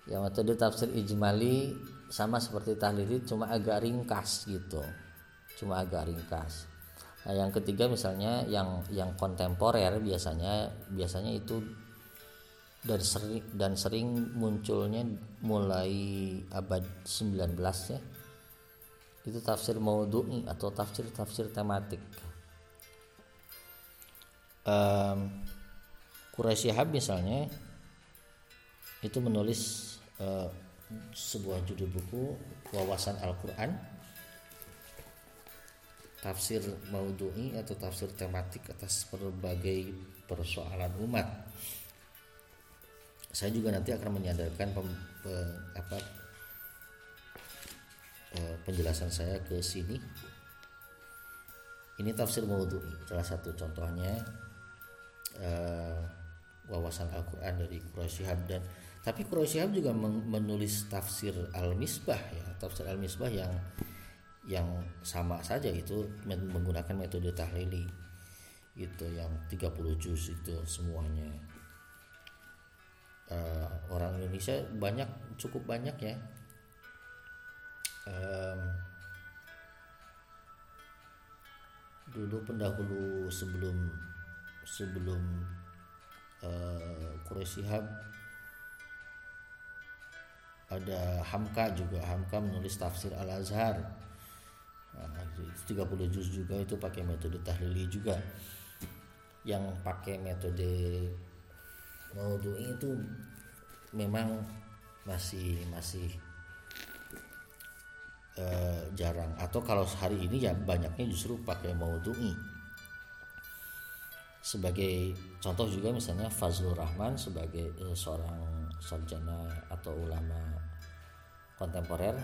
[0.09, 1.77] ya metode tafsir ijmali
[2.09, 4.81] sama seperti tahlili cuma agak ringkas gitu.
[5.61, 6.65] Cuma agak ringkas.
[7.29, 11.61] Nah, yang ketiga misalnya yang yang kontemporer biasanya biasanya itu
[12.81, 15.05] dan sering dan sering munculnya
[15.45, 15.93] mulai
[16.49, 17.59] abad 19
[17.93, 18.01] ya.
[19.29, 22.01] Itu tafsir maudhu'i atau tafsir-tafsir tematik.
[24.65, 25.43] Um,
[26.33, 27.51] Quraisy Shihab misalnya
[29.03, 30.47] itu menulis uh,
[31.15, 32.23] sebuah judul buku
[32.75, 33.71] wawasan Al-Quran.
[36.19, 36.59] Tafsir
[36.91, 39.95] maudhu'i atau tafsir tematik atas berbagai
[40.27, 41.27] persoalan umat.
[43.31, 44.89] Saya juga nanti akan menyadarkan pem,
[45.23, 45.31] pe,
[45.79, 45.97] apa
[48.29, 49.97] Eh, penjelasan saya ke sini.
[51.97, 54.15] Ini tafsir maudhu'i salah satu contohnya
[55.35, 55.99] uh,
[56.71, 58.63] wawasan Al-Quran dari Quraisyhab dan
[58.99, 63.53] tapi Quraisyhab juga menulis tafsir Al-Misbah ya tafsir Al-Misbah yang
[64.49, 64.67] yang
[65.05, 67.85] sama saja itu menggunakan metode tahlili
[68.79, 71.27] itu yang 30 juz itu semuanya.
[73.29, 75.05] Uh, orang Indonesia banyak
[75.37, 76.15] cukup banyak ya.
[78.09, 78.61] Um,
[82.09, 83.93] dulu pendahulu sebelum
[84.65, 85.21] sebelum
[86.41, 87.61] uh, Quraisy
[90.69, 91.97] ada Hamka juga.
[92.05, 93.81] Hamka menulis tafsir Al Azhar
[94.93, 95.25] nah,
[95.65, 98.15] 30 juz juga itu pakai metode tahlili juga.
[99.41, 100.71] Yang pakai metode
[102.13, 102.89] maudhu'i itu
[103.97, 104.45] memang
[105.09, 106.05] masih masih
[108.37, 109.33] eh, jarang.
[109.41, 112.37] Atau kalau hari ini ya banyaknya justru pakai maudhu'i
[114.49, 120.58] sebagai contoh juga misalnya Fazlur Rahman sebagai eh, seorang sarjana atau ulama
[121.59, 122.15] kontemporer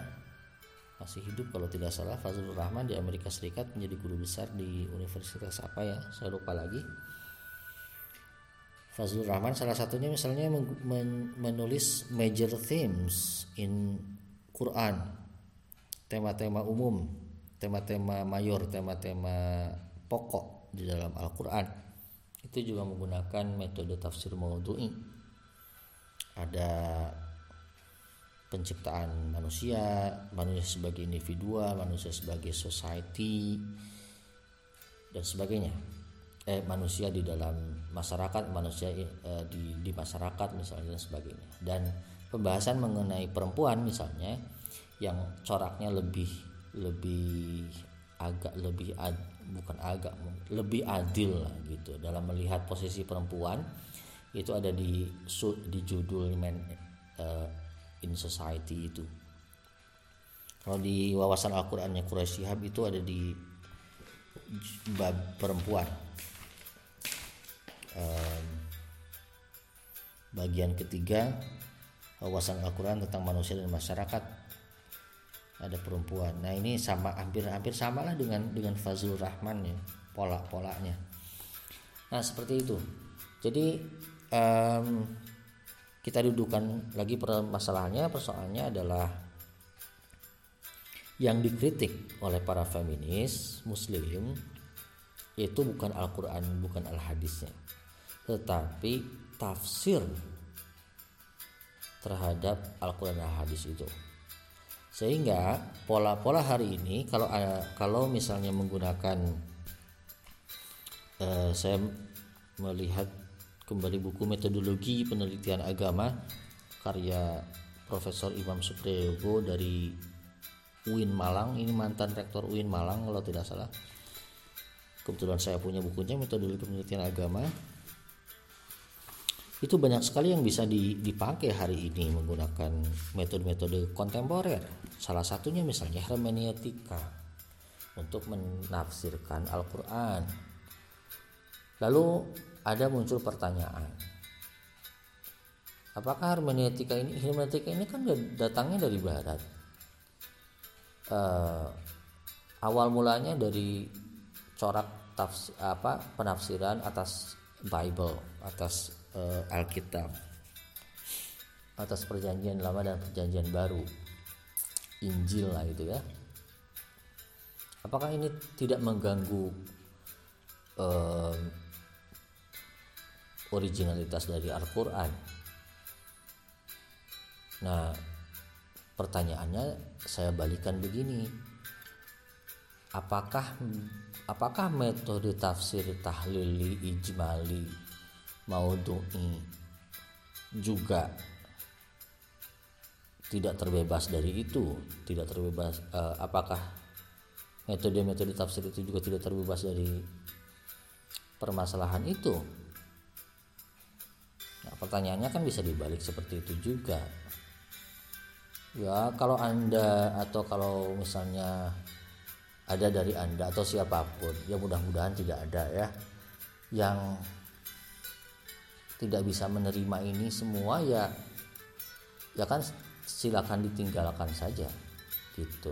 [0.95, 2.15] masih hidup kalau tidak salah.
[2.15, 5.97] Fazlur Rahman di Amerika Serikat menjadi guru besar di universitas apa ya?
[6.15, 6.79] Saya lupa lagi.
[8.95, 10.47] Fazlur Rahman salah satunya misalnya
[11.36, 13.99] menulis major themes in
[14.55, 15.03] Quran.
[16.07, 17.25] Tema-tema umum
[17.59, 19.67] tema-tema mayor tema-tema
[20.05, 21.65] pokok di dalam Al-Quran.
[22.45, 24.91] Itu juga menggunakan metode tafsir maudhu'i.
[26.36, 26.69] Ada
[28.55, 33.59] penciptaan manusia manusia sebagai individual manusia sebagai society
[35.11, 35.75] dan sebagainya.
[36.47, 37.55] Eh manusia di dalam
[37.91, 41.47] masyarakat manusia eh, di di masyarakat misalnya dan sebagainya.
[41.59, 41.81] Dan
[42.31, 44.39] pembahasan mengenai perempuan misalnya
[45.03, 46.31] yang coraknya lebih
[46.75, 47.67] lebih
[48.19, 49.15] agak lebih ad,
[49.51, 50.15] bukan agak
[50.51, 51.99] lebih adil lah gitu.
[51.99, 53.59] Dalam melihat posisi perempuan
[54.35, 55.07] itu ada di
[55.71, 56.59] di judul men
[57.19, 57.47] uh,
[58.05, 59.03] in society itu.
[60.61, 63.33] Kalau di wawasan Al-Qur'annya Quraisy Shihab itu ada di
[64.97, 65.85] bab perempuan.
[67.95, 68.45] Um,
[70.35, 71.31] bagian ketiga
[72.19, 74.23] wawasan Al-Quran tentang manusia dan masyarakat.
[75.55, 76.35] Ada perempuan.
[76.43, 79.77] Nah ini sama hampir-hampir sama lah dengan dengan Fazlur Rahman ya
[80.11, 80.97] pola-polanya.
[82.11, 82.75] Nah seperti itu.
[83.39, 83.79] Jadi
[84.33, 85.07] um,
[86.05, 88.05] kita dudukan lagi permasalahannya.
[88.13, 89.09] Persoalannya adalah
[91.17, 94.37] yang dikritik oleh para feminis muslim
[95.33, 97.49] yaitu bukan Al-Quran bukan Al-Hadisnya.
[98.29, 98.93] Tetapi
[99.41, 100.05] tafsir
[102.05, 103.89] terhadap Al-Quran dan hadis itu.
[104.93, 105.57] Sehingga
[105.89, 107.27] pola-pola hari ini kalau
[107.75, 109.17] kalau misalnya menggunakan
[111.17, 111.81] eh, saya
[112.61, 113.24] melihat
[113.66, 116.13] kembali buku metodologi penelitian agama
[116.86, 117.41] karya
[117.89, 119.89] Profesor Imam Supriyogo dari
[120.86, 123.66] UIN Malang ini mantan rektor UIN Malang kalau tidak salah
[125.01, 127.41] kebetulan saya punya bukunya metodologi penelitian agama
[129.66, 132.70] itu banyak sekali yang bisa dipakai hari ini menggunakan
[133.18, 134.59] metode-metode kontemporer.
[134.99, 136.99] Salah satunya misalnya hermeneutika
[137.95, 140.22] untuk menafsirkan Al-Quran.
[141.80, 142.05] Lalu
[142.66, 143.86] ada muncul pertanyaan,
[145.93, 148.01] apakah hermeneutika ini hermeneutika ini kan
[148.34, 149.41] datangnya dari Barat?
[151.05, 151.70] Uh,
[152.66, 153.86] awal mulanya dari
[154.57, 160.09] corak tafs, apa penafsiran atas Bible atas uh, Alkitab.
[161.76, 163.84] Atas perjanjian lama dan perjanjian baru.
[165.05, 165.99] Injil lah itu ya.
[167.86, 169.53] Apakah ini tidak mengganggu
[170.82, 171.36] uh,
[173.55, 175.11] originalitas dari Al-Quran.
[177.63, 177.95] Nah
[178.99, 181.23] pertanyaannya saya balikan begini.
[182.95, 183.59] Apakah
[184.27, 187.67] apakah metode tafsir tahlili ijmali
[188.47, 189.35] maudhu'i
[190.55, 191.11] juga
[193.27, 194.79] tidak terbebas dari itu?
[195.03, 196.59] Tidak terbebas uh, apakah
[197.67, 199.99] metode-metode tafsir itu juga tidak terbebas dari
[201.35, 202.39] permasalahan itu
[204.78, 206.99] pertanyaannya kan bisa dibalik seperti itu juga.
[208.76, 211.71] Ya kalau anda atau kalau misalnya
[212.67, 215.88] ada dari anda atau siapa pun ya mudah-mudahan tidak ada ya
[216.76, 216.97] yang
[218.99, 221.07] tidak bisa menerima ini semua ya
[222.36, 222.59] ya kan
[223.07, 224.67] silakan ditinggalkan saja
[225.39, 225.71] gitu.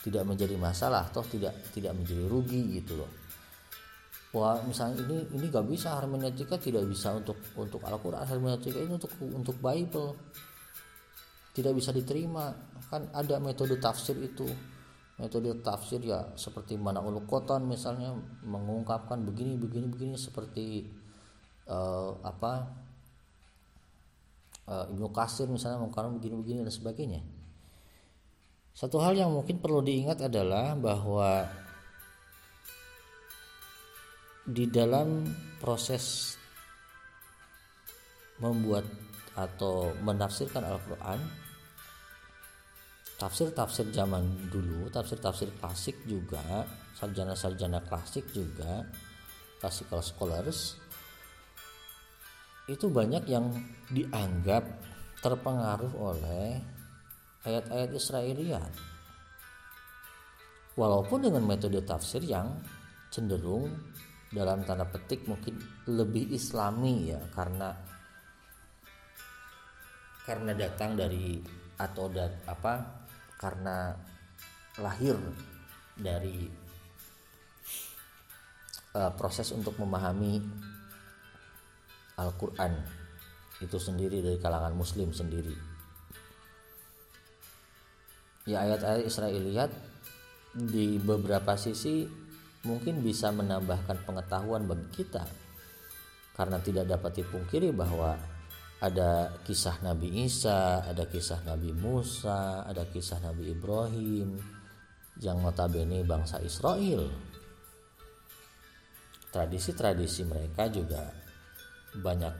[0.00, 3.19] Tidak menjadi masalah toh tidak tidak menjadi rugi gitu loh
[4.30, 8.22] wah misalnya ini ini gak bisa hermeneutika tidak bisa untuk untuk Al-Quran.
[8.22, 10.16] Hermeneutika ini untuk untuk Bible.
[11.50, 12.54] Tidak bisa diterima.
[12.88, 14.46] Kan ada metode tafsir itu.
[15.18, 18.16] Metode tafsir ya seperti mana ulu koton misalnya
[18.46, 20.88] mengungkapkan begini begini begini seperti
[21.68, 22.52] uh, apa
[24.70, 27.20] uh, Ibnu Kasir misalnya mengkaram begini-begini dan sebagainya.
[28.70, 31.44] Satu hal yang mungkin perlu diingat adalah bahwa
[34.46, 35.28] di dalam
[35.60, 36.36] proses
[38.40, 38.88] membuat
[39.36, 41.20] atau menafsirkan Al-Quran
[43.20, 46.64] tafsir-tafsir zaman dulu tafsir-tafsir klasik juga
[46.96, 48.88] sarjana-sarjana klasik juga
[49.60, 50.80] classical scholars
[52.64, 53.52] itu banyak yang
[53.92, 54.64] dianggap
[55.20, 56.64] terpengaruh oleh
[57.44, 58.72] ayat-ayat Israeliat
[60.80, 62.56] walaupun dengan metode tafsir yang
[63.12, 63.68] cenderung
[64.30, 65.58] dalam tanda petik mungkin
[65.90, 67.74] lebih islami ya karena
[70.22, 71.42] karena datang dari
[71.74, 73.02] atau dan apa
[73.34, 73.90] karena
[74.78, 75.18] lahir
[75.98, 76.46] dari
[78.94, 80.38] uh, proses untuk memahami
[82.20, 82.74] Al-Qur'an.
[83.60, 85.52] Itu sendiri dari kalangan muslim sendiri.
[88.48, 89.70] Ya ayat-ayat Israiliyat
[90.56, 92.08] di beberapa sisi
[92.64, 95.24] mungkin bisa menambahkan pengetahuan bagi kita
[96.36, 98.16] karena tidak dapat dipungkiri bahwa
[98.80, 104.40] ada kisah Nabi Isa, ada kisah Nabi Musa, ada kisah Nabi Ibrahim
[105.20, 107.12] yang notabene bangsa Israel.
[109.30, 111.12] Tradisi-tradisi mereka juga
[111.92, 112.34] banyak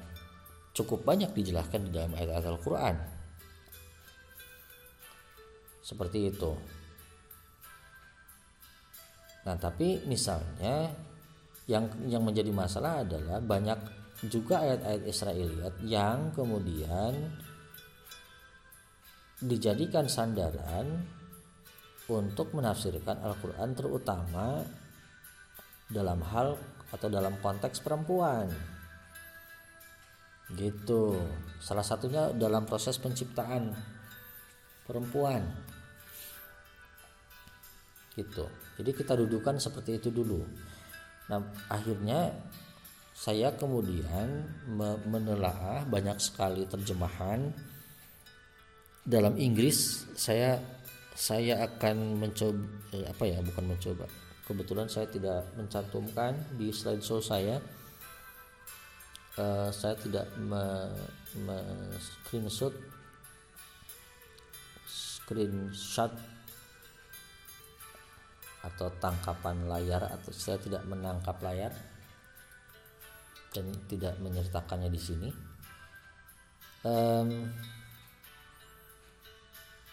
[0.72, 2.96] cukup banyak dijelaskan di dalam ayat-ayat Al-Qur'an.
[5.84, 6.79] Seperti itu.
[9.41, 10.93] Nah, tapi misalnya
[11.64, 13.78] yang yang menjadi masalah adalah banyak
[14.28, 17.14] juga ayat-ayat Israeliat yang kemudian
[19.41, 21.09] dijadikan sandaran
[22.11, 24.61] untuk menafsirkan Al-Quran terutama
[25.88, 26.61] dalam hal
[26.93, 28.51] atau dalam konteks perempuan.
[30.53, 31.16] Gitu.
[31.62, 33.72] Salah satunya dalam proses penciptaan
[34.84, 35.47] perempuan.
[38.12, 40.40] Gitu jadi kita dudukan seperti itu dulu.
[41.28, 42.32] Nah akhirnya
[43.12, 44.48] saya kemudian
[45.04, 47.52] menelaah banyak sekali terjemahan.
[49.04, 50.56] Dalam Inggris saya
[51.12, 52.64] saya akan mencoba
[52.96, 54.08] eh, apa ya bukan mencoba.
[54.48, 57.60] Kebetulan saya tidak mencantumkan di slideshow saya.
[59.38, 60.26] Uh, saya tidak
[62.02, 62.74] screenshot
[64.90, 66.10] screenshot
[68.61, 71.72] atau tangkapan layar atau saya tidak menangkap layar
[73.50, 75.30] dan tidak menyertakannya di sini.
[76.84, 77.48] Um,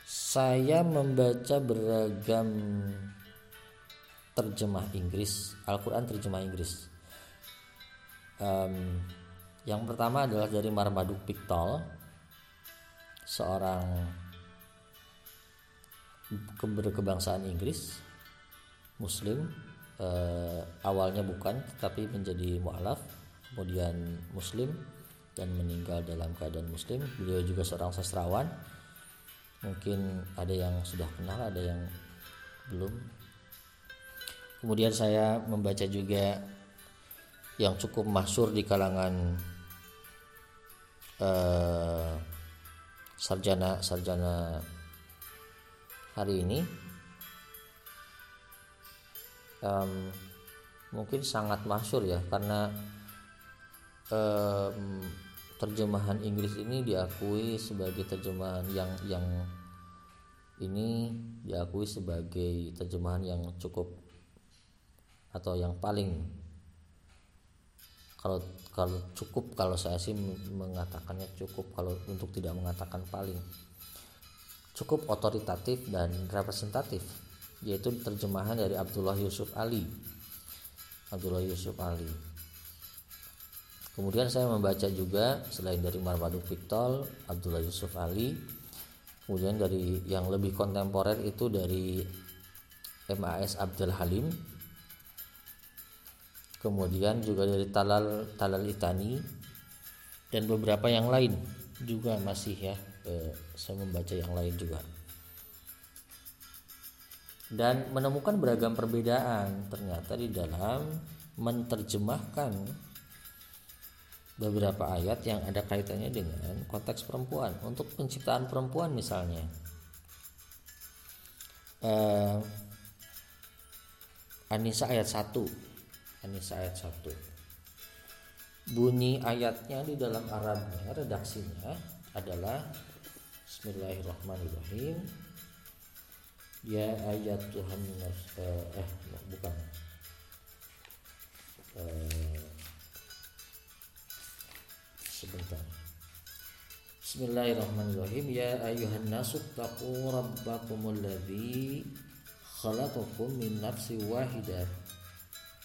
[0.07, 2.47] saya membaca beragam
[4.36, 6.72] terjemah Inggris, Al-Quran terjemah Inggris.
[8.38, 9.01] Um,
[9.65, 11.82] yang pertama adalah dari Marmaduke Piktol,
[13.26, 13.84] seorang
[16.61, 18.07] berkebangsaan Inggris
[18.98, 19.50] muslim
[20.02, 23.02] eh, awalnya bukan tetapi menjadi mualaf
[23.54, 24.70] kemudian muslim
[25.38, 27.06] dan meninggal dalam keadaan muslim.
[27.22, 28.50] Beliau juga seorang sastrawan.
[29.62, 31.82] Mungkin ada yang sudah kenal ada yang
[32.74, 32.89] belum.
[34.66, 36.41] Kemudian saya membaca juga
[37.62, 39.38] yang cukup masyur di kalangan
[41.22, 42.14] eh,
[43.18, 44.62] sarjana sarjana
[46.14, 46.62] hari ini
[49.62, 50.12] um,
[50.91, 52.72] mungkin sangat masyur ya karena
[54.12, 55.03] um,
[55.58, 59.26] terjemahan Inggris ini diakui sebagai terjemahan yang yang
[60.58, 61.14] ini
[61.45, 63.93] diakui sebagai terjemahan yang cukup
[65.34, 66.26] atau yang paling
[68.18, 68.41] kalau
[68.74, 70.12] kalau cukup kalau saya sih
[70.51, 73.38] mengatakannya cukup kalau untuk tidak mengatakan paling.
[74.74, 77.01] Cukup otoritatif dan representatif
[77.66, 79.86] yaitu terjemahan dari Abdullah Yusuf Ali.
[81.10, 82.10] Abdullah Yusuf Ali.
[83.97, 88.38] Kemudian saya membaca juga selain dari Marmaduk Piktol Abdullah Yusuf Ali.
[89.26, 92.05] Kemudian dari yang lebih kontemporer itu dari
[93.18, 94.30] MAS Abdul Halim.
[96.62, 99.18] Kemudian juga dari Talal Talal Itani.
[100.30, 101.34] Dan beberapa yang lain
[101.82, 102.76] juga masih ya
[103.08, 104.78] eh, saya membaca yang lain juga
[107.48, 110.84] dan menemukan beragam perbedaan ternyata di dalam
[111.39, 112.52] menerjemahkan
[114.38, 117.56] beberapa ayat yang ada kaitannya dengan konteks perempuan.
[117.64, 119.48] Untuk penciptaan perempuan misalnya
[121.82, 122.39] uh,
[124.48, 131.72] Anisa ayat 1 Anisa ayat 1 bunyi ayatnya di dalam Arabnya redaksinya
[132.12, 132.60] adalah
[133.48, 135.26] Bismillahirrahmanirrahim
[136.66, 138.89] ya ayat Tuhan eh, eh
[139.30, 139.55] bukan.
[141.78, 142.38] Eh,
[145.05, 145.62] sebentar.
[147.01, 148.26] Bismillahirrahmanirrahim.
[148.34, 151.86] Ya ayuhan nasu taqu rabbakumul ladzi
[152.62, 154.66] khalaqakum min nafsi wahidah.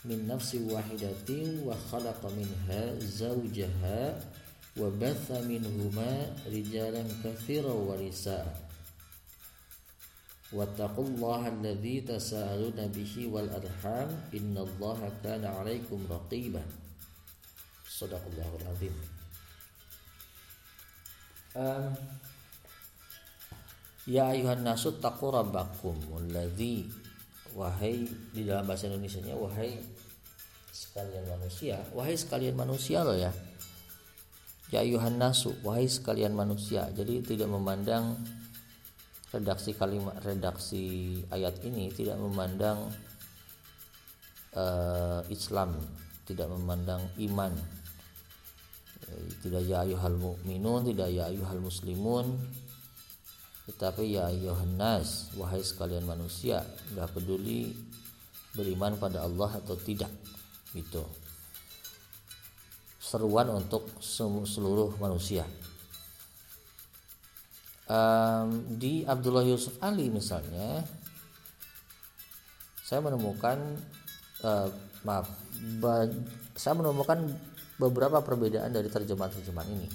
[0.05, 4.19] Min nafsi wahidatin wa khalaqa minha zawjaha
[4.77, 8.72] wa batha minhuma rijalan katsiran wa nisaa
[10.53, 14.09] wattaqullaha alladzi tasaaluna bihi wal arham.
[14.37, 16.61] Innallaha kana 'alaikum raqiba.
[17.89, 18.95] Sadaqallahul azim.
[21.53, 21.93] Um,
[24.09, 26.89] ya ayuhan nasu taqu rabbakum alladzi
[27.53, 29.77] wahai di dalam bahasa Indonesia-nya wahai
[30.73, 31.77] sekalian manusia.
[31.93, 33.33] Wahai sekalian manusia loh ya.
[34.73, 36.89] Ya ayuhan nasu wahai sekalian manusia.
[36.97, 38.17] Jadi tidak memandang
[39.33, 42.93] redaksi kalimat redaksi ayat ini tidak memandang
[44.53, 45.81] uh, Islam
[46.27, 47.53] tidak memandang iman.
[49.03, 52.39] Eh, tidak ya ayuhal mu'minun tidak ya ayuhal muslimun
[53.63, 56.63] tetapi ya ayuhan nas wahai sekalian manusia
[56.95, 57.75] nggak peduli
[58.55, 60.11] beriman pada Allah atau tidak
[60.75, 61.03] gitu.
[63.03, 65.45] Seruan untuk seluruh manusia
[67.93, 68.49] um,
[68.81, 70.81] di Abdullah Yusuf Ali misalnya
[72.81, 73.61] saya menemukan
[74.41, 74.69] uh,
[75.05, 75.29] maaf
[76.57, 77.29] saya menemukan
[77.81, 79.89] beberapa perbedaan dari terjemahan-terjemahan ini.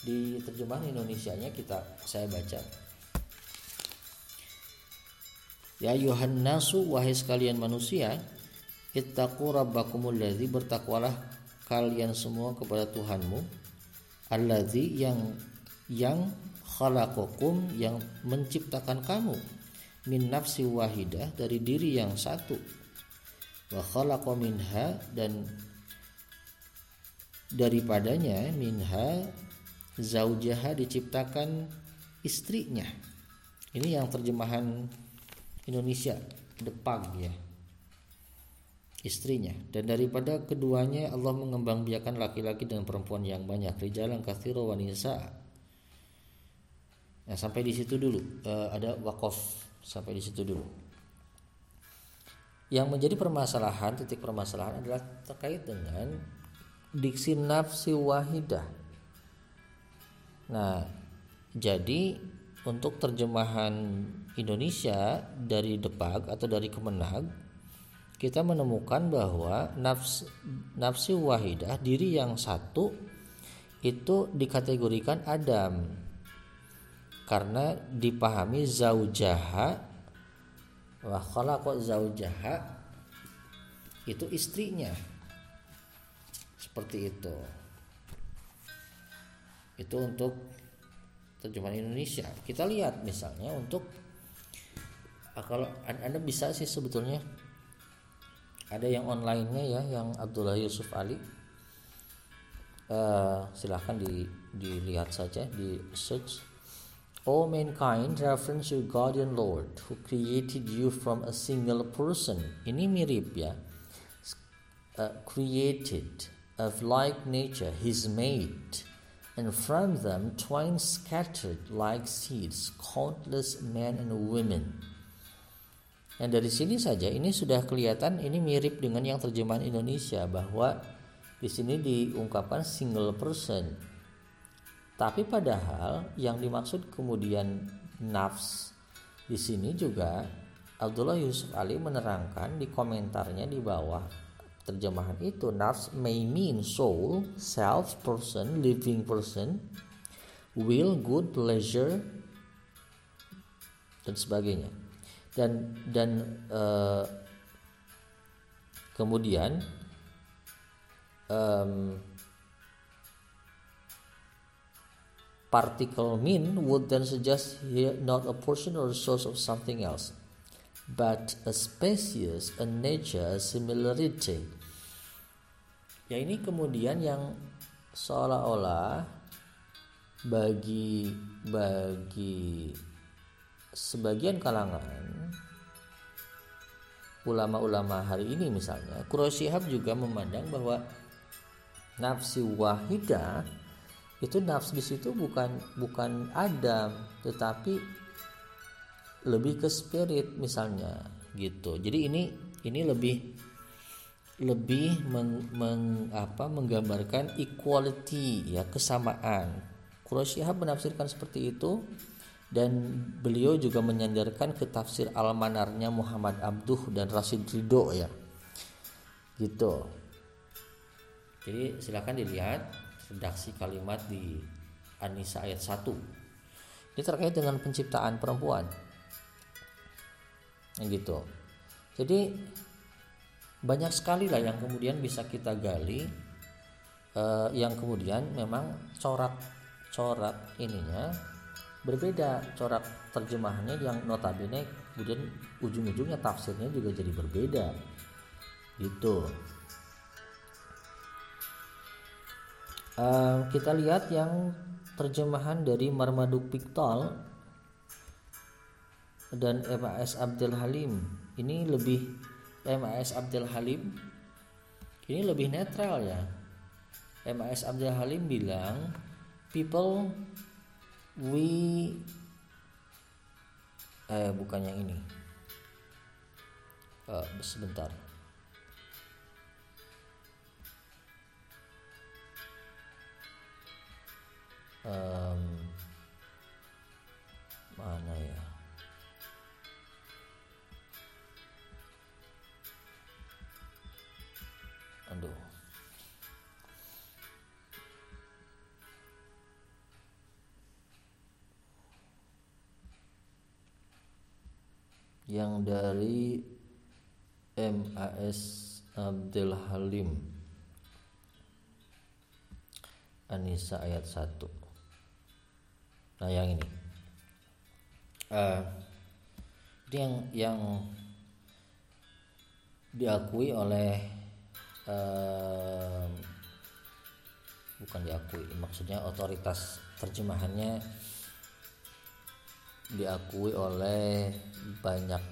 [0.00, 2.60] Di terjemahan Indonesia-nya kita saya baca.
[5.80, 8.20] Ya Yohan nasu wahai sekalian manusia
[8.92, 11.12] ittaqu rabbakumul ladzi bertakwalah
[11.70, 13.40] kalian semua kepada Tuhanmu
[14.28, 15.16] alladzi yang
[15.88, 16.28] yang
[16.80, 19.36] khalaqakum yang menciptakan kamu
[20.08, 22.56] min nafsi wahidah dari diri yang satu.
[23.68, 25.44] Wa khalaqa minha dan
[27.52, 29.28] daripadanya minha
[30.00, 31.68] zaujaha diciptakan
[32.24, 32.88] istrinya.
[33.76, 34.88] Ini yang terjemahan
[35.68, 36.16] Indonesia
[36.56, 37.32] depag ya.
[39.04, 39.52] Istrinya.
[39.68, 43.76] Dan daripada keduanya Allah mengembangbiakan laki-laki dan perempuan yang banyak.
[43.76, 45.40] Rijalan kathiro wanisa
[47.30, 49.38] Nah, sampai di situ dulu uh, ada wakaf
[49.86, 50.66] sampai di situ dulu.
[52.74, 56.18] Yang menjadi permasalahan, titik permasalahan adalah terkait dengan
[56.90, 58.66] diksi nafsi wahidah.
[60.50, 60.82] Nah,
[61.54, 62.18] jadi
[62.66, 63.74] untuk terjemahan
[64.34, 67.30] Indonesia dari Depag atau dari Kemenag
[68.20, 70.28] kita menemukan bahwa nafs
[70.76, 72.92] nafsi wahidah diri yang satu
[73.80, 75.88] itu dikategorikan Adam
[77.30, 79.78] karena dipahami zaujaha
[81.06, 82.58] wa khalaqa zaujaha
[84.10, 84.90] itu istrinya.
[86.58, 87.30] Seperti itu.
[89.78, 90.34] Itu untuk
[91.38, 92.26] terjemahan Indonesia.
[92.42, 93.86] Kita lihat misalnya untuk
[95.38, 97.22] ah, kalau anda bisa sih sebetulnya.
[98.74, 101.14] Ada yang online-nya ya yang Abdullah Yusuf Ali.
[102.90, 106.49] Uh, silahkan di, dilihat saja di search
[107.28, 112.56] O mankind, reference your guardian Lord who created you from a single person.
[112.64, 113.52] Ini mirip ya.
[114.96, 118.84] Uh, created of like nature his mate,
[119.36, 124.80] and from them twain scattered like seeds countless men and women.
[126.16, 130.80] Dan dari sini saja ini sudah kelihatan ini mirip dengan yang terjemahan Indonesia bahwa
[131.40, 133.89] di sini diungkapkan single person
[135.00, 137.64] tapi padahal yang dimaksud kemudian
[138.04, 138.76] nafs
[139.24, 140.28] di sini juga
[140.76, 144.04] Abdullah Yusuf Ali menerangkan di komentarnya di bawah
[144.68, 149.56] terjemahan itu nafs may mean soul, self, person, living person,
[150.52, 152.04] will, good, pleasure
[154.04, 154.68] dan sebagainya.
[155.32, 156.10] Dan dan
[156.52, 157.08] uh,
[158.92, 159.64] kemudian
[161.32, 161.96] um,
[165.50, 170.14] particle mean would then suggest here not a portion or a source of something else,
[170.86, 174.46] but a species, a nature, a similarity.
[176.06, 177.34] Ya ini kemudian yang
[177.94, 179.06] seolah-olah
[180.30, 181.10] bagi
[181.50, 182.70] bagi
[183.74, 185.30] sebagian kalangan
[187.24, 190.82] ulama-ulama hari ini misalnya Quraisy juga memandang bahwa
[192.00, 193.44] nafsi wahidah
[194.20, 196.92] itu nafs di situ bukan bukan Adam
[197.24, 197.80] tetapi
[199.24, 201.04] lebih ke spirit misalnya
[201.36, 201.76] gitu.
[201.80, 202.22] Jadi ini
[202.64, 203.16] ini lebih
[204.40, 209.52] lebih meng, meng, apa, menggambarkan equality ya kesamaan.
[210.08, 211.84] Quraisy menafsirkan seperti itu
[212.48, 212.72] dan
[213.20, 218.08] beliau juga menyandarkan ke tafsir almanarnya Muhammad Abduh dan Rasid Ridho ya.
[219.36, 219.74] Gitu.
[221.44, 222.60] Jadi silakan dilihat
[223.10, 224.38] redaksi kalimat di
[225.02, 226.20] Anisa ayat 1
[227.00, 228.66] ini terkait dengan penciptaan perempuan.
[230.76, 231.22] Nah, gitu.
[231.94, 232.34] Jadi
[233.60, 236.04] banyak sekali lah yang kemudian bisa kita gali
[237.16, 239.32] eh, yang kemudian memang corak
[239.94, 241.08] corak ininya
[241.86, 242.58] berbeda.
[242.58, 242.84] Corak
[243.14, 245.24] terjemahannya yang notabene kemudian
[245.62, 247.66] ujung-ujungnya tafsirnya juga jadi berbeda.
[248.76, 249.24] Gitu
[253.54, 254.52] kita lihat yang
[254.96, 257.16] terjemahan dari Marmaduk Piktal
[259.32, 261.00] dan MAS Abdul Halim.
[261.40, 262.04] Ini lebih
[262.66, 263.96] MAS Abdul Halim
[265.10, 266.22] ini lebih netral ya.
[267.34, 268.94] MAS Abdul Halim bilang
[269.50, 270.06] people
[271.18, 271.90] we
[274.06, 274.94] eh bukan yang ini.
[277.10, 277.90] Uh, sebentar
[284.90, 285.40] um,
[287.78, 288.40] mana ya?
[295.14, 295.38] Aduh.
[305.30, 306.22] Yang dari
[307.54, 308.40] MAS
[308.98, 310.10] Abdul Halim.
[313.30, 314.59] Anissa ayat 1
[316.20, 316.66] nah yang ini.
[318.30, 318.62] Uh,
[319.90, 320.58] yang yang
[322.94, 323.98] diakui oleh
[324.86, 326.06] uh,
[327.82, 330.78] bukan diakui maksudnya otoritas terjemahannya
[332.94, 334.30] diakui oleh
[334.84, 335.22] banyak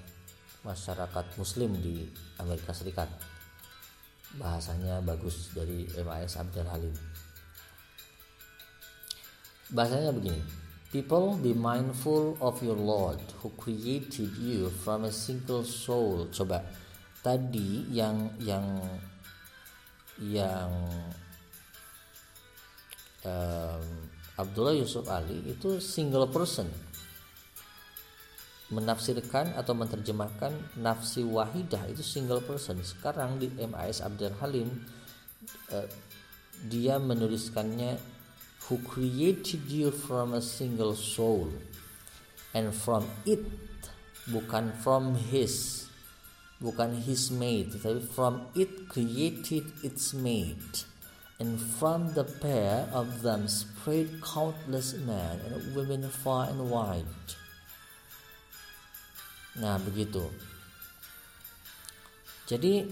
[0.64, 2.08] masyarakat muslim di
[2.40, 3.10] Amerika Serikat.
[4.40, 6.94] Bahasanya bagus dari MAS Abdul Halim.
[9.70, 16.32] Bahasanya begini People be mindful of your Lord who created you from a single soul.
[16.32, 16.64] Coba
[17.20, 18.80] tadi yang yang
[20.16, 20.72] yang
[23.28, 23.84] um,
[24.40, 26.72] Abdullah Yusuf Ali itu single person
[28.68, 34.68] menafsirkan atau menerjemahkan nafsi wahidah itu single person sekarang di MAS Abdul Halim
[35.72, 35.88] uh,
[36.68, 38.17] dia menuliskannya
[38.68, 41.48] who created you from a single soul
[42.52, 43.40] and from it
[44.28, 45.88] bukan from his
[46.60, 50.84] bukan his mate tapi from it created its mate.
[51.38, 57.06] And from the pair of them spread countless men and women far and wide.
[59.54, 60.26] Nah begitu.
[62.50, 62.90] Jadi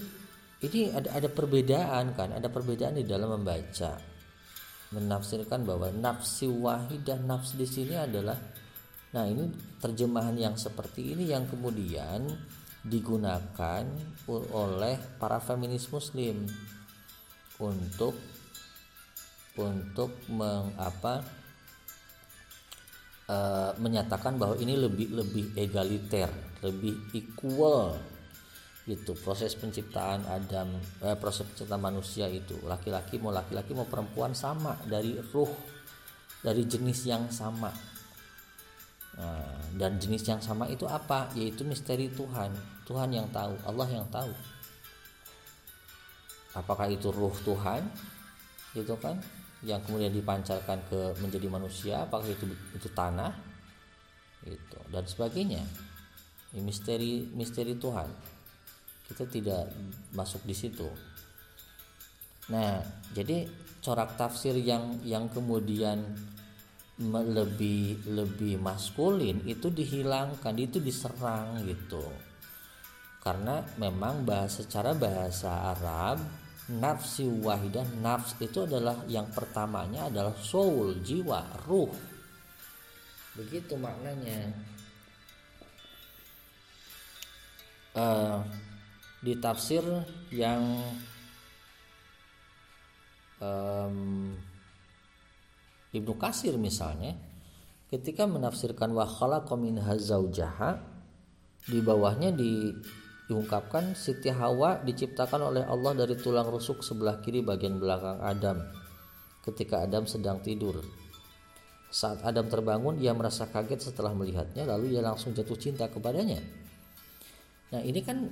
[0.62, 2.38] ini ada ada perbedaan kan?
[2.38, 3.98] Ada perbedaan di dalam membaca
[4.94, 8.38] menafsirkan bahwa nafsi wahidah nafs di sini adalah
[9.10, 9.48] nah ini
[9.80, 12.26] terjemahan yang seperti ini yang kemudian
[12.86, 13.82] digunakan
[14.30, 16.46] oleh para feminis muslim
[17.58, 18.14] untuk
[19.56, 21.24] untuk mengapa
[23.26, 26.28] uh, menyatakan bahwa ini lebih lebih egaliter,
[26.62, 27.96] lebih equal
[28.86, 32.54] itu proses penciptaan Adam eh, proses penciptaan manusia itu.
[32.62, 35.50] Laki-laki mau laki-laki mau perempuan sama dari ruh
[36.38, 37.74] dari jenis yang sama.
[39.18, 41.34] Nah, dan jenis yang sama itu apa?
[41.34, 42.54] Yaitu misteri Tuhan.
[42.86, 44.30] Tuhan yang tahu Allah yang tahu.
[46.54, 47.82] Apakah itu ruh Tuhan?
[48.70, 49.18] Gitu kan?
[49.66, 53.34] Yang kemudian dipancarkan ke menjadi manusia apakah itu itu tanah?
[54.46, 55.66] Itu dan sebagainya.
[56.54, 58.35] Misteri misteri Tuhan
[59.06, 59.70] kita tidak
[60.12, 60.88] masuk di situ.
[62.50, 62.82] Nah
[63.14, 63.46] jadi
[63.82, 66.02] corak tafsir yang yang kemudian
[67.06, 72.02] lebih lebih maskulin itu dihilangkan itu diserang gitu.
[73.20, 76.22] Karena memang bahasa secara bahasa Arab
[76.66, 81.90] nafsi wahidah nafs itu adalah yang pertamanya adalah soul jiwa ruh.
[83.36, 84.50] Begitu maknanya.
[87.96, 88.44] Uh,
[89.20, 89.82] di tafsir
[90.32, 90.62] yang
[93.40, 94.36] um,
[95.92, 97.16] Ibnu Kasir misalnya
[97.88, 100.76] ketika menafsirkan wa khalaqa minha zaujaha
[101.66, 102.70] di bawahnya di,
[103.26, 108.58] diungkapkan Siti Hawa diciptakan oleh Allah dari tulang rusuk sebelah kiri bagian belakang Adam
[109.46, 110.82] ketika Adam sedang tidur.
[111.86, 116.42] Saat Adam terbangun, ia merasa kaget setelah melihatnya, lalu ia langsung jatuh cinta kepadanya.
[117.70, 118.26] Nah, ini kan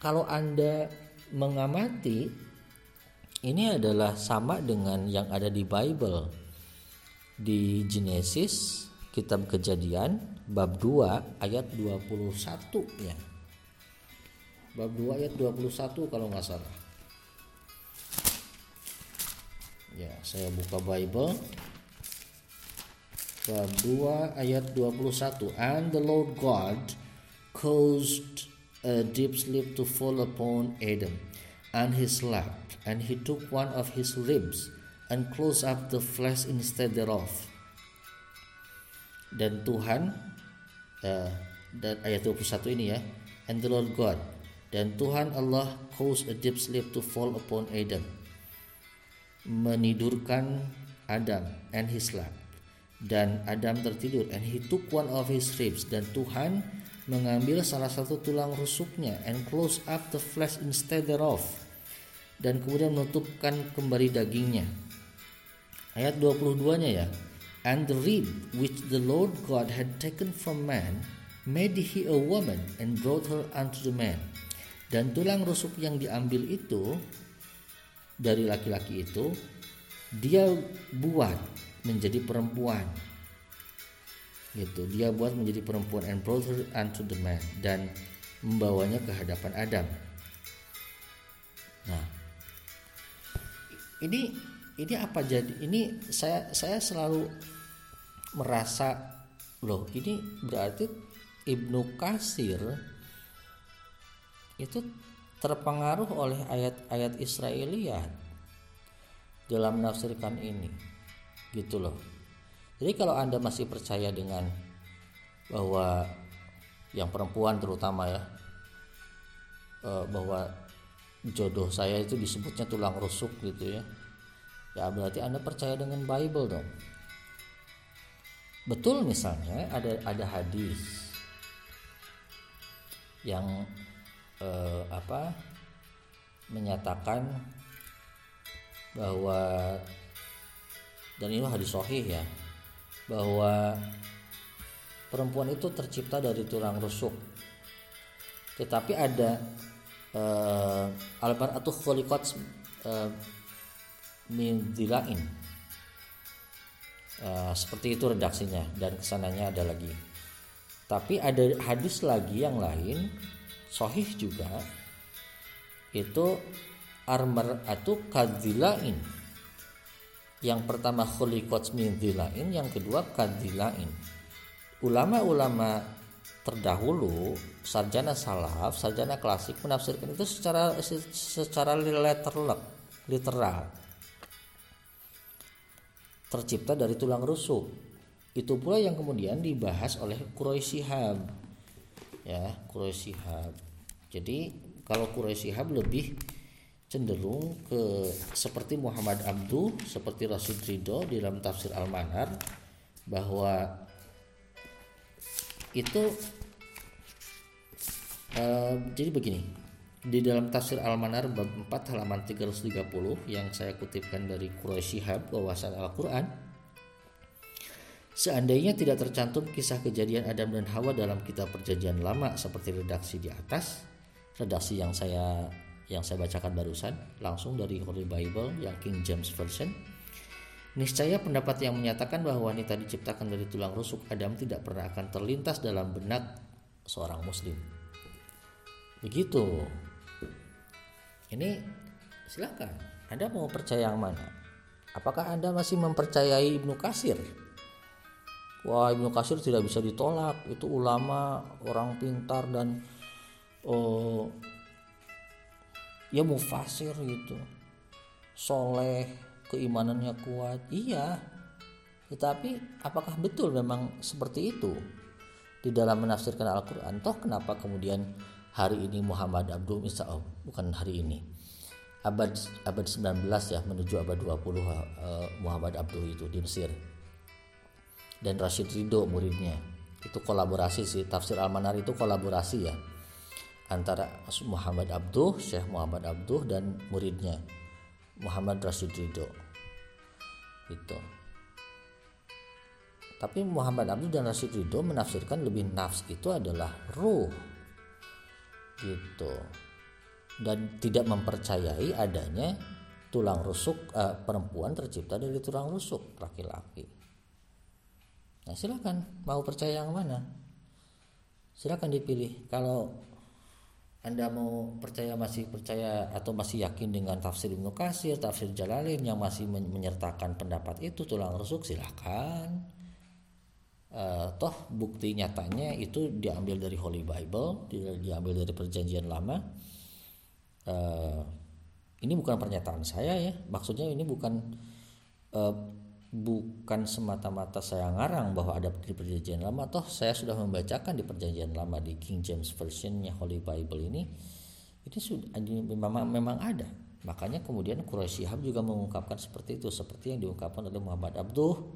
[0.00, 0.88] kalau Anda
[1.30, 2.32] mengamati
[3.40, 6.28] ini adalah sama dengan yang ada di Bible.
[7.40, 8.84] Di Genesis
[9.16, 12.28] kitab kejadian bab 2 ayat 21
[13.00, 13.16] ya.
[14.76, 16.74] Bab 2 ayat 21 kalau nggak salah.
[19.96, 21.32] Ya saya buka Bible.
[23.48, 26.76] Bab 2 ayat 21 and the Lord God
[27.56, 28.49] caused
[28.84, 31.12] a deep sleep to fall upon Adam
[31.72, 34.70] and he slept and he took one of his ribs
[35.10, 37.28] and closed up the flesh instead thereof.
[39.30, 40.10] Dan Tuhan
[41.04, 41.30] uh,
[41.70, 42.98] dan ayat 21 ini ya
[43.46, 44.18] and the Lord God
[44.74, 48.02] dan Tuhan Allah caused a deep sleep to fall upon Adam
[49.46, 50.60] menidurkan
[51.08, 52.36] Adam and he slept.
[53.00, 55.88] Dan Adam tertidur and he took one of his ribs.
[55.88, 56.60] Dan Tuhan
[57.10, 61.42] mengambil salah satu tulang rusuknya and close up the flesh instead thereof
[62.38, 64.64] dan kemudian menutupkan kembali dagingnya.
[65.98, 67.06] Ayat 22 nya ya
[67.66, 71.02] and the rib which the Lord God had taken from man
[71.42, 74.16] made he a woman and brought her unto the man.
[74.86, 76.94] Dan tulang rusuk yang diambil itu
[78.14, 79.34] dari laki-laki itu
[80.14, 80.46] dia
[80.98, 81.38] buat
[81.86, 82.82] menjadi perempuan
[84.54, 84.86] gitu.
[84.90, 87.90] Dia buat menjadi perempuan and brought her unto the man dan
[88.42, 89.86] membawanya ke hadapan Adam.
[91.86, 92.04] Nah
[94.00, 94.32] ini
[94.80, 95.60] ini apa jadi?
[95.60, 97.28] Ini saya saya selalu
[98.34, 98.96] merasa
[99.60, 100.88] loh ini berarti
[101.44, 102.62] Ibnu Kasir
[104.60, 104.78] itu
[105.40, 108.08] terpengaruh oleh ayat-ayat Israeliat
[109.48, 110.68] dalam menafsirkan ini
[111.56, 111.96] gitu loh
[112.80, 114.48] jadi kalau anda masih percaya dengan
[115.52, 116.08] bahwa
[116.96, 118.22] yang perempuan terutama ya
[119.84, 120.48] eh, bahwa
[121.36, 123.84] jodoh saya itu disebutnya tulang rusuk gitu ya
[124.78, 126.68] ya berarti anda percaya dengan Bible dong.
[128.68, 131.10] Betul misalnya ada ada hadis
[133.26, 133.66] yang
[134.40, 135.34] eh, apa
[136.48, 137.28] menyatakan
[138.94, 139.38] bahwa
[141.20, 142.22] dan ini hadis sahih ya
[143.10, 143.74] bahwa
[145.10, 147.10] perempuan itu tercipta dari tulang rusuk.
[148.54, 149.42] Tetapi ada
[150.14, 150.86] uh,
[151.18, 152.22] albar atau kholikot
[152.86, 153.10] uh,
[154.78, 155.18] dilain
[157.26, 159.90] uh, seperti itu redaksinya dan ke sananya ada lagi.
[160.86, 163.10] Tapi ada hadis lagi yang lain
[163.70, 164.50] sahih juga
[165.90, 166.38] itu
[167.06, 168.98] armar atau kadilain
[170.40, 173.88] yang pertama khuliqat min lain yang kedua kadilain
[174.80, 175.84] ulama-ulama
[176.40, 180.72] terdahulu sarjana salaf sarjana klasik menafsirkan itu secara
[181.12, 182.80] secara literal
[183.10, 183.66] literal.
[186.30, 187.66] Tercipta dari tulang rusuk.
[188.30, 191.18] Itu pula yang kemudian dibahas oleh Quraisy Shihab.
[192.22, 193.52] Ya Quraisy Shihab.
[194.14, 194.54] Jadi
[194.86, 196.14] kalau Quraisy Shihab lebih
[196.90, 202.34] cenderung ke seperti Muhammad Abdu, seperti Rasul Ridho di dalam tafsir Al-Manar
[203.06, 203.78] bahwa
[205.70, 206.02] itu
[208.34, 209.38] uh, jadi begini
[210.02, 212.82] di dalam tafsir Al-Manar bab 4 halaman 330
[213.30, 216.50] yang saya kutipkan dari Quraisy Shihab wawasan Al-Qur'an
[218.20, 223.32] Seandainya tidak tercantum kisah kejadian Adam dan Hawa dalam kitab perjanjian lama seperti redaksi di
[223.32, 223.80] atas,
[224.36, 225.48] redaksi yang saya
[225.90, 229.74] yang saya bacakan barusan langsung dari Holy Bible yang King James Version.
[230.78, 235.58] Niscaya pendapat yang menyatakan bahwa wanita diciptakan dari tulang rusuk Adam tidak pernah akan terlintas
[235.58, 236.38] dalam benak
[236.86, 237.58] seorang muslim.
[239.02, 239.66] Begitu.
[241.34, 241.58] Ini
[242.30, 242.70] silakan.
[243.10, 244.22] Anda mau percaya yang mana?
[244.94, 247.18] Apakah Anda masih mempercayai Ibnu Kasir?
[248.62, 250.38] Wah, Ibnu Kasir tidak bisa ditolak.
[250.46, 252.78] Itu ulama, orang pintar dan
[253.66, 254.30] oh,
[256.10, 257.38] ya mufasir gitu.
[258.34, 259.06] Soleh
[259.50, 260.60] keimanannya kuat.
[260.70, 261.18] Iya.
[262.10, 264.74] Tetapi apakah betul memang seperti itu?
[265.60, 268.00] Di dalam menafsirkan Al-Quran toh kenapa kemudian
[268.56, 271.22] hari ini Muhammad Abdul misal oh, bukan hari ini.
[272.00, 272.32] Abad
[272.64, 276.72] abad 19 ya menuju abad 20 uh, eh, Muhammad Abdul itu di Mesir.
[278.20, 279.54] Dan Rashid Ridho muridnya.
[280.00, 282.72] Itu kolaborasi sih tafsir Al-Manar itu kolaborasi ya
[283.70, 284.10] antara
[284.44, 287.38] Muhammad Abduh, Syekh Muhammad Abduh dan muridnya
[288.20, 289.30] Muhammad Rasid Ridho.
[290.68, 290.98] Itu.
[293.16, 297.30] Tapi Muhammad Abduh dan Rasid Ridho menafsirkan lebih nafs itu adalah ruh.
[298.82, 299.32] Gitu.
[300.40, 302.58] Dan tidak mempercayai adanya
[303.10, 306.86] tulang rusuk uh, perempuan tercipta dari tulang rusuk laki-laki.
[308.46, 310.24] nah silakan mau percaya yang mana
[311.52, 313.09] silakan dipilih kalau
[314.00, 319.20] anda mau percaya masih percaya atau masih yakin dengan tafsir Ibnu Katsir, tafsir Jalalain yang
[319.20, 322.48] masih menyertakan pendapat itu tulang rusuk silahkan.
[323.90, 327.68] Uh, toh bukti nyatanya itu diambil dari Holy Bible,
[328.00, 329.36] diambil dari Perjanjian Lama.
[330.64, 331.20] Uh,
[332.00, 334.56] ini bukan pernyataan saya ya, maksudnya ini bukan
[335.36, 335.54] uh,
[336.10, 341.54] bukan semata-mata saya ngarang bahwa ada di perjanjian lama toh saya sudah membacakan di perjanjian
[341.54, 344.02] lama di King James Versionnya Holy Bible ini
[344.80, 346.66] ini sudah memang memang ada.
[347.00, 351.72] Makanya kemudian Quraisy Shihab juga mengungkapkan seperti itu seperti yang diungkapkan oleh Muhammad Abduh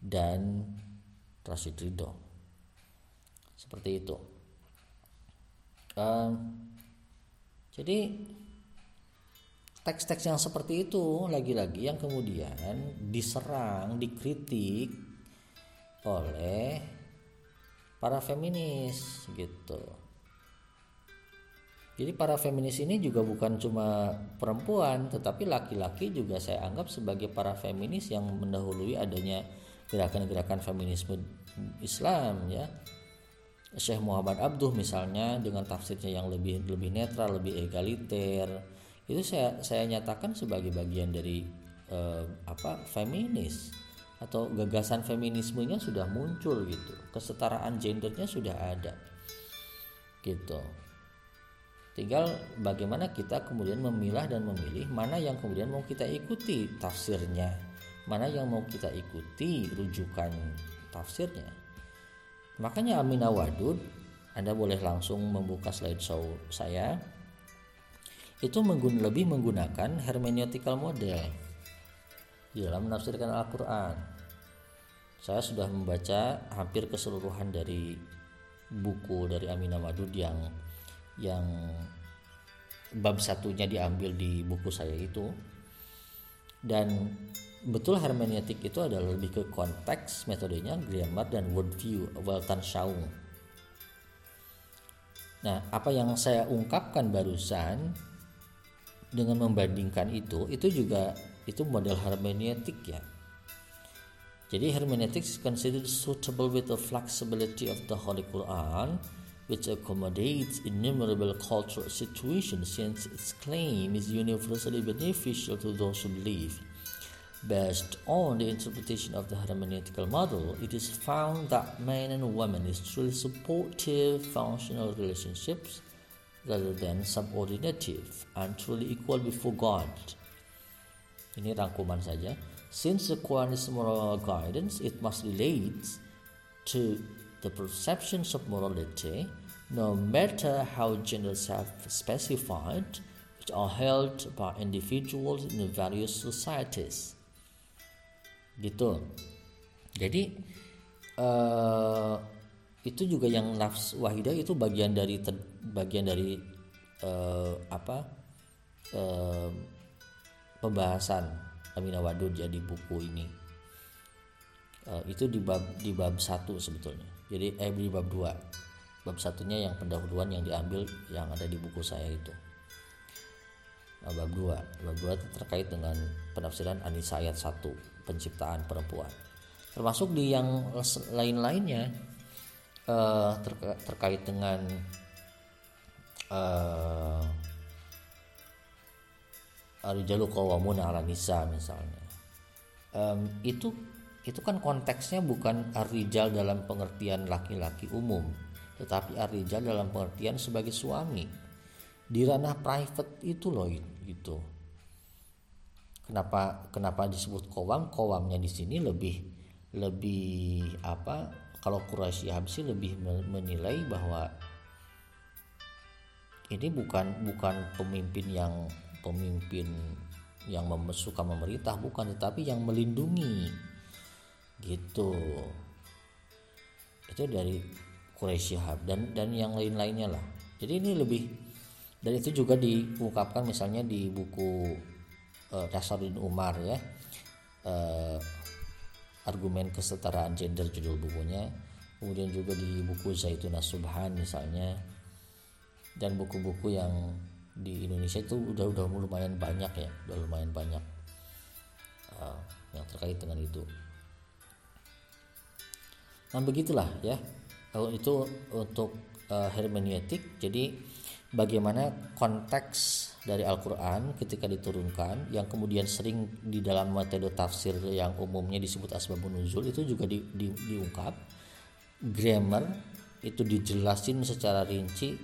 [0.00, 0.68] dan
[1.40, 2.12] Rashid Ridho.
[3.56, 4.16] Seperti itu.
[5.96, 6.60] Um,
[7.72, 8.20] jadi
[9.86, 14.90] teks-teks yang seperti itu lagi-lagi yang kemudian diserang, dikritik
[16.02, 16.82] oleh
[18.02, 19.78] para feminis gitu.
[21.96, 27.56] Jadi para feminis ini juga bukan cuma perempuan, tetapi laki-laki juga saya anggap sebagai para
[27.56, 29.46] feminis yang mendahului adanya
[29.88, 31.16] gerakan-gerakan feminisme
[31.80, 32.68] Islam ya.
[33.76, 38.75] Syekh Muhammad Abduh misalnya dengan tafsirnya yang lebih lebih netral, lebih egaliter,
[39.06, 41.46] itu saya saya nyatakan sebagai bagian dari
[41.90, 43.70] uh, apa feminis.
[44.16, 46.92] Atau gagasan feminismenya sudah muncul gitu.
[47.12, 48.96] Kesetaraan gendernya sudah ada.
[50.24, 50.60] Gitu.
[51.92, 52.28] Tinggal
[52.60, 57.56] bagaimana kita kemudian memilah dan memilih mana yang kemudian mau kita ikuti tafsirnya.
[58.08, 60.32] Mana yang mau kita ikuti rujukan
[60.92, 61.48] tafsirnya.
[62.56, 63.76] Makanya Aminah Wadud
[64.32, 66.96] Anda boleh langsung membuka slideshow saya
[68.44, 71.20] itu menggun lebih menggunakan hermeneutical model.
[72.56, 73.94] Dalam menafsirkan Al-Quran.
[75.20, 77.96] Saya sudah membaca hampir keseluruhan dari
[78.68, 80.36] buku dari Aminah Madud yang
[81.20, 81.44] yang
[82.96, 85.28] bab satunya diambil di buku saya itu.
[86.60, 87.12] Dan
[87.66, 93.10] betul hermeneutik itu adalah lebih ke konteks metodenya grammar dan worldview Weltanschauung
[95.42, 97.90] nah apa yang saya ungkapkan barusan
[99.12, 101.14] dengan membandingkan itu itu juga
[101.46, 102.98] itu model hermeneutik ya
[104.46, 108.94] jadi hermeneutics considered suitable with the flexibility of the Holy Quran
[109.48, 116.60] which accommodates innumerable cultural situations since its claim is universally beneficial to those who believe.
[117.46, 122.66] Based on the interpretation of the hermeneutical model, it is found that men and women
[122.66, 125.80] is truly supportive functional relationships
[126.48, 129.90] rather than subordinative and truly equal before God.
[131.36, 132.32] Ini rangkuman saja.
[132.72, 135.84] Since the Quran is moral guidance, it must relate
[136.72, 136.98] to
[137.42, 139.28] the perceptions of morality,
[139.70, 142.98] no matter how genders have specified,
[143.38, 147.14] which are held by individuals in the various societies.
[148.56, 149.04] Gitu.
[149.96, 150.40] Jadi
[151.20, 152.16] uh,
[152.86, 155.34] itu juga yang nafs wahidah itu bagian dari ter,
[155.74, 156.38] bagian dari
[157.02, 158.06] uh, apa
[158.94, 159.50] uh,
[160.62, 161.26] pembahasan
[161.74, 163.26] Aminah Wadud jadi buku ini.
[164.86, 167.04] Uh, itu di bab di bab satu sebetulnya.
[167.26, 168.30] Jadi eh di bab dua.
[169.02, 172.30] Bab satunya yang pendahuluan yang diambil yang ada di buku saya itu.
[174.06, 174.56] Nah, bab dua.
[174.86, 175.98] Bab dua terkait dengan
[176.38, 177.74] penafsiran Anisa ayat satu
[178.06, 179.10] penciptaan perempuan.
[179.74, 180.70] Termasuk di yang
[181.12, 181.90] lain-lainnya
[182.86, 184.62] uh, terka terkait dengan
[186.30, 187.22] uh,
[189.86, 192.02] Arijalu Qawamuna ala Nisa misalnya.
[192.96, 193.70] Um, itu
[194.26, 198.26] itu kan konteksnya bukan arijal dalam pengertian laki-laki umum
[198.76, 201.24] tetapi arijal dalam pengertian sebagai suami.
[202.06, 203.66] Di ranah private itu loh
[204.06, 204.38] gitu.
[206.06, 207.90] Kenapa kenapa disebut kowam?
[207.90, 209.26] Kowamnya di sini lebih
[209.74, 212.94] lebih apa kalau Quraisy Habsi lebih
[213.26, 214.30] menilai bahwa
[216.46, 218.70] ini bukan bukan pemimpin yang
[219.02, 219.66] pemimpin
[220.46, 223.50] yang suka memerintah bukan tetapi yang melindungi.
[224.62, 225.10] Gitu.
[227.10, 227.58] Itu dari
[228.14, 230.22] Quraisy Shihab dan dan yang lain-lainnya lah.
[230.62, 231.26] Jadi ini lebih
[231.98, 234.70] dan itu juga diungkapkan misalnya di buku
[235.50, 235.66] uh,
[236.22, 236.78] Umar ya.
[237.66, 238.22] Uh,
[239.26, 241.50] argumen kesetaraan gender judul bukunya.
[241.98, 244.78] Kemudian juga di buku Zaitun Subhan misalnya.
[245.96, 246.92] Dan buku-buku yang
[247.56, 250.84] di Indonesia itu udah udah lumayan banyak ya udah lumayan banyak
[252.20, 252.36] uh,
[252.76, 253.64] yang terkait dengan itu.
[256.36, 257.16] Nah begitulah ya.
[257.72, 258.92] Kalau itu untuk
[259.32, 260.76] uh, hermeneutik jadi
[261.32, 268.62] bagaimana konteks dari Al-Quran ketika diturunkan yang kemudian sering di dalam metode tafsir yang umumnya
[268.62, 271.12] disebut asbabun nuzul itu juga di, di, diungkap.
[271.96, 272.70] Grammar
[273.26, 275.18] itu dijelasin secara rinci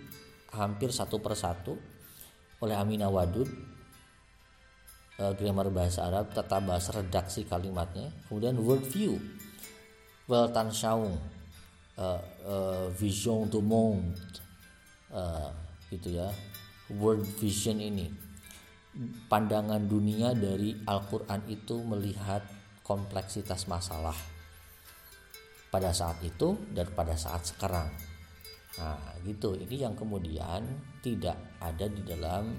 [0.51, 1.79] hampir satu persatu
[2.59, 3.47] oleh Aminah Wadud.
[5.13, 8.11] Uh, grammar bahasa Arab tata bahasa redaksi kalimatnya.
[8.27, 9.21] Kemudian word view
[10.27, 11.21] Weltanschauung
[12.01, 14.17] uh, uh, vision du monde
[15.93, 16.33] gitu ya
[16.99, 18.09] world vision ini.
[19.29, 22.45] Pandangan dunia dari Al-Quran itu melihat
[22.85, 24.17] kompleksitas masalah
[25.73, 27.89] pada saat itu dan pada saat sekarang.
[28.77, 29.57] Nah gitu.
[29.57, 30.61] Ini yang kemudian
[31.01, 32.53] tidak ada di dalam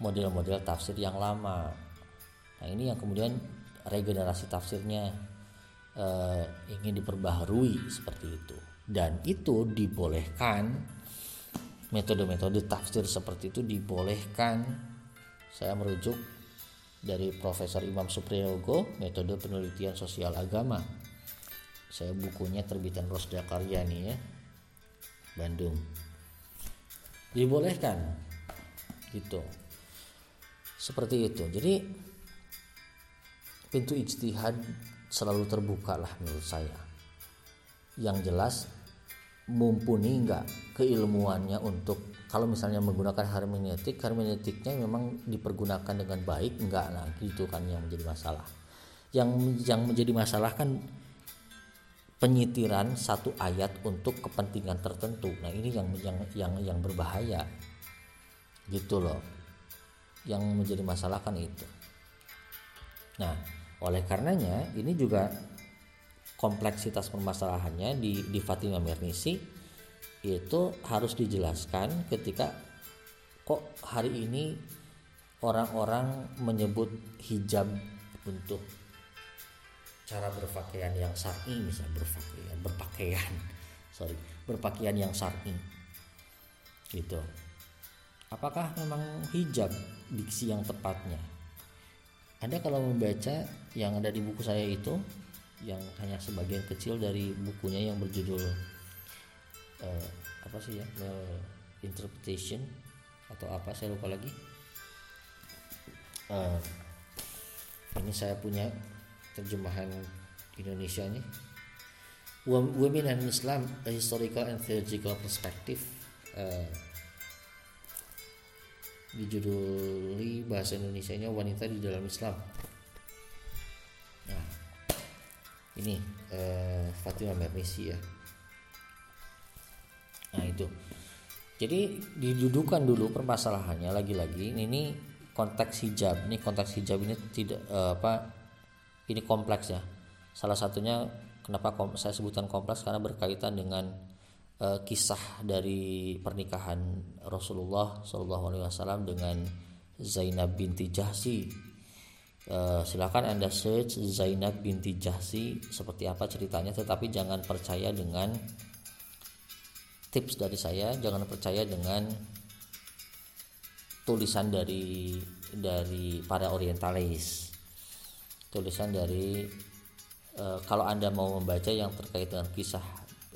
[0.00, 1.68] model-model tafsir yang lama.
[2.60, 3.36] Nah ini yang kemudian
[3.84, 5.12] regenerasi tafsirnya
[5.92, 8.56] eh, ingin diperbaharui seperti itu.
[8.90, 10.72] Dan itu dibolehkan
[11.90, 14.62] metode-metode tafsir seperti itu dibolehkan.
[15.50, 16.14] Saya merujuk
[17.02, 20.78] dari Profesor Imam Supriyogo metode penelitian sosial agama.
[21.90, 24.16] Saya bukunya terbitan Rosda Karya nih ya
[25.34, 25.74] Bandung.
[27.34, 27.98] Dibolehkan
[29.10, 29.42] gitu.
[30.78, 31.44] Seperti itu.
[31.50, 31.74] Jadi
[33.70, 34.54] pintu ijtihad
[35.10, 36.78] selalu terbuka lah menurut saya.
[37.98, 38.54] Yang jelas
[39.50, 47.06] mumpuni nggak keilmuannya untuk kalau misalnya menggunakan hermeneutik hermeneutiknya memang dipergunakan dengan baik enggak nah
[47.18, 48.46] gitu kan yang menjadi masalah.
[49.10, 49.30] Yang
[49.66, 50.78] yang menjadi masalah kan
[52.22, 55.34] penyitiran satu ayat untuk kepentingan tertentu.
[55.42, 57.42] Nah ini yang yang yang yang berbahaya.
[58.70, 59.18] Gitu loh.
[60.22, 61.66] Yang menjadi masalah kan itu.
[63.18, 63.34] Nah
[63.82, 65.49] oleh karenanya ini juga
[66.40, 69.36] kompleksitas permasalahannya di, di Fatima Mernisi
[70.24, 72.48] itu harus dijelaskan ketika
[73.44, 74.56] kok hari ini
[75.44, 76.88] orang-orang menyebut
[77.28, 77.68] hijab
[78.24, 78.64] untuk
[80.08, 83.32] cara berpakaian yang syar'i misalnya berpakaian berpakaian
[83.96, 84.16] sorry
[84.48, 85.52] berpakaian yang syar'i
[86.90, 87.20] gitu.
[88.30, 89.02] Apakah memang
[89.34, 89.70] hijab
[90.10, 91.18] diksi yang tepatnya?
[92.38, 93.42] Anda kalau membaca
[93.74, 94.98] yang ada di buku saya itu
[95.64, 98.40] yang hanya sebagian kecil dari bukunya yang berjudul
[99.84, 100.08] uh,
[100.44, 100.86] apa sih ya
[101.84, 102.64] interpretation
[103.30, 104.30] atau apa saya lupa lagi.
[106.30, 106.58] Uh,
[107.98, 108.70] ini saya punya
[109.34, 109.90] terjemahan
[110.54, 111.22] Indonesia nya
[112.46, 115.82] Women and Islam a Historical and Theological Perspective
[116.38, 116.70] uh,
[119.10, 122.38] dijuduli bahasa Indonesia nya wanita di dalam Islam
[125.78, 125.94] ini
[126.34, 127.98] eh, Fatima Mernisi ya.
[130.34, 130.66] Nah itu.
[131.60, 134.56] Jadi didudukan dulu permasalahannya lagi-lagi.
[134.56, 134.82] Ini
[135.36, 136.26] konteks hijab.
[136.26, 138.12] Ini konteks hijab ini tidak eh, apa
[139.06, 139.80] ini kompleks ya.
[140.34, 141.06] Salah satunya
[141.44, 143.86] kenapa saya sebutkan kompleks karena berkaitan dengan
[144.58, 146.80] eh, kisah dari pernikahan
[147.28, 149.36] Rasulullah SAW dengan
[150.00, 151.69] Zainab binti Jahsi
[152.50, 158.34] Uh, silakan anda search Zainab binti Jahsi seperti apa ceritanya tetapi jangan percaya dengan
[160.10, 162.10] tips dari saya jangan percaya dengan
[164.02, 165.14] tulisan dari
[165.54, 167.54] dari para orientalis.
[168.50, 169.46] Tulisan dari
[170.42, 172.82] uh, kalau anda mau membaca yang terkait dengan kisah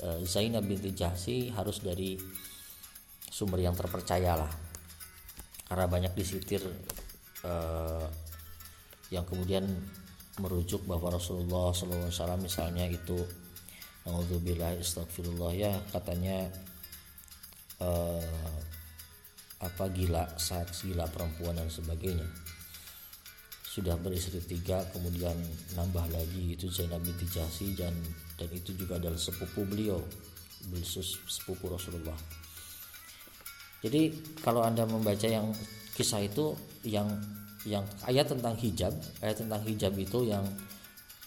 [0.02, 2.18] uh, Zainab binti Jahsi harus dari
[3.30, 4.50] sumber yang terpercaya lah
[5.70, 6.62] karena banyak disitir
[7.46, 8.06] uh,
[9.12, 9.64] yang kemudian
[10.40, 12.10] merujuk bahwa Rasulullah SAW
[12.40, 13.18] misalnya itu
[14.04, 16.44] Alhamdulillah Astagfirullah ya katanya
[17.80, 18.52] eh,
[19.64, 22.26] apa gila saat gila perempuan dan sebagainya.
[23.64, 25.34] Sudah beristri tiga kemudian
[25.74, 27.96] nambah lagi itu Zainab binti Jahsi dan
[28.36, 29.98] dan itu juga adalah sepupu beliau
[30.68, 32.16] beliau sepupu Rasulullah.
[33.80, 34.12] Jadi
[34.44, 35.52] kalau anda membaca yang
[35.96, 37.08] kisah itu yang
[37.64, 38.92] yang ayat tentang hijab
[39.24, 40.44] ayat tentang hijab itu yang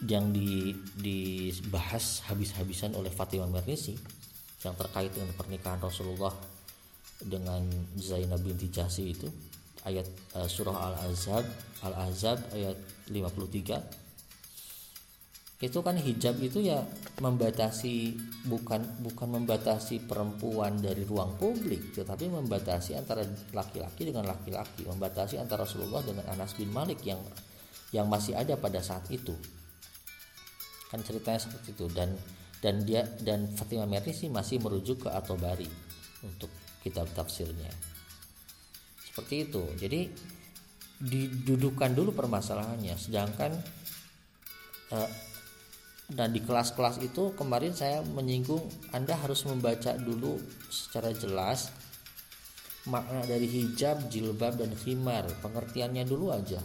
[0.06, 3.98] yang di, dibahas habis-habisan oleh Fatimah Mernisi
[4.62, 6.34] yang terkait dengan pernikahan Rasulullah
[7.18, 7.66] dengan
[7.98, 9.26] Zainab binti Jahsi itu.
[9.82, 10.06] Ayat
[10.38, 11.46] uh, surah Al-Azab
[11.82, 12.78] Al-Azab ayat
[13.10, 14.07] 53
[15.58, 16.86] itu kan hijab itu ya
[17.18, 18.14] membatasi
[18.46, 23.26] bukan bukan membatasi perempuan dari ruang publik tetapi membatasi antara
[23.58, 27.18] laki-laki dengan laki-laki membatasi antara Rasulullah dengan Anas bin Malik yang
[27.96, 29.36] yang masih ada pada saat itu.
[30.92, 31.86] Kan ceritanya seperti itu.
[31.92, 32.16] Dan
[32.58, 35.68] dan dia dan Fatimah Merisi masih merujuk ke Atobari
[36.24, 36.52] untuk
[36.84, 37.72] kitab tafsirnya.
[39.04, 39.64] Seperti itu.
[39.78, 40.02] Jadi
[40.98, 42.96] didudukan dulu permasalahannya.
[42.98, 43.52] Sedangkan
[44.92, 45.10] uh,
[46.08, 48.64] dan di kelas-kelas itu kemarin saya menyinggung
[48.96, 50.40] Anda harus membaca dulu
[50.72, 51.72] secara jelas
[52.88, 56.64] makna dari hijab, jilbab dan khimar pengertiannya dulu aja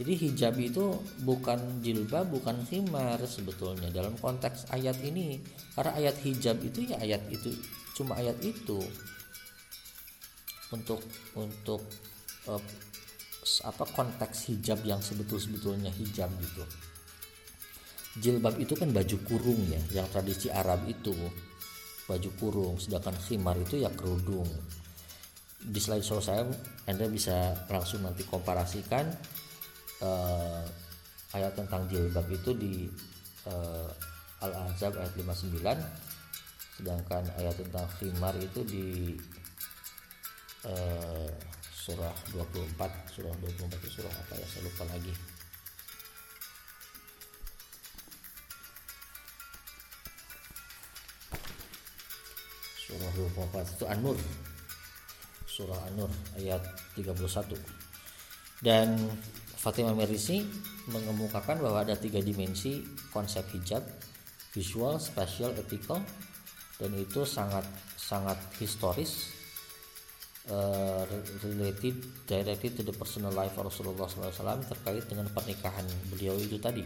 [0.00, 0.96] jadi hijab itu
[1.28, 5.36] bukan jilbab, bukan khimar sebetulnya dalam konteks ayat ini.
[5.76, 7.52] Karena ayat hijab itu ya ayat itu
[7.92, 8.80] cuma ayat itu
[10.72, 11.04] untuk
[11.36, 11.84] untuk
[12.48, 12.64] uh,
[13.68, 16.64] apa konteks hijab yang sebetul-sebetulnya hijab gitu.
[18.20, 21.16] Jilbab itu kan baju kurung ya, yang tradisi Arab itu
[22.04, 24.46] baju kurung, sedangkan khimar itu ya kerudung.
[25.60, 26.44] Di slide show saya
[26.88, 29.08] Anda bisa langsung nanti komparasikan
[30.04, 30.64] uh,
[31.36, 32.88] ayat tentang jilbab itu di
[33.46, 33.88] uh,
[34.40, 35.60] Al-Ahzab ayat 59
[36.80, 39.12] sedangkan ayat tentang khimar itu di
[40.64, 41.28] uh,
[41.76, 42.80] surah 24
[43.12, 45.12] surah 24 itu surah apa ya saya lupa lagi
[52.90, 54.18] surah 24 itu An-Nur.
[55.46, 56.62] Surah An-Nur ayat
[56.98, 57.54] 31
[58.60, 58.98] dan
[59.60, 60.40] Fatimah Merisi
[60.88, 62.80] mengemukakan bahwa ada tiga dimensi
[63.12, 63.84] konsep hijab,
[64.56, 66.00] visual, spatial, ethical,
[66.80, 67.64] dan itu sangat
[68.00, 69.36] sangat historis
[70.48, 71.04] uh,
[71.44, 76.84] related directly to the personal life Rasulullah SAW terkait dengan pernikahan beliau itu tadi.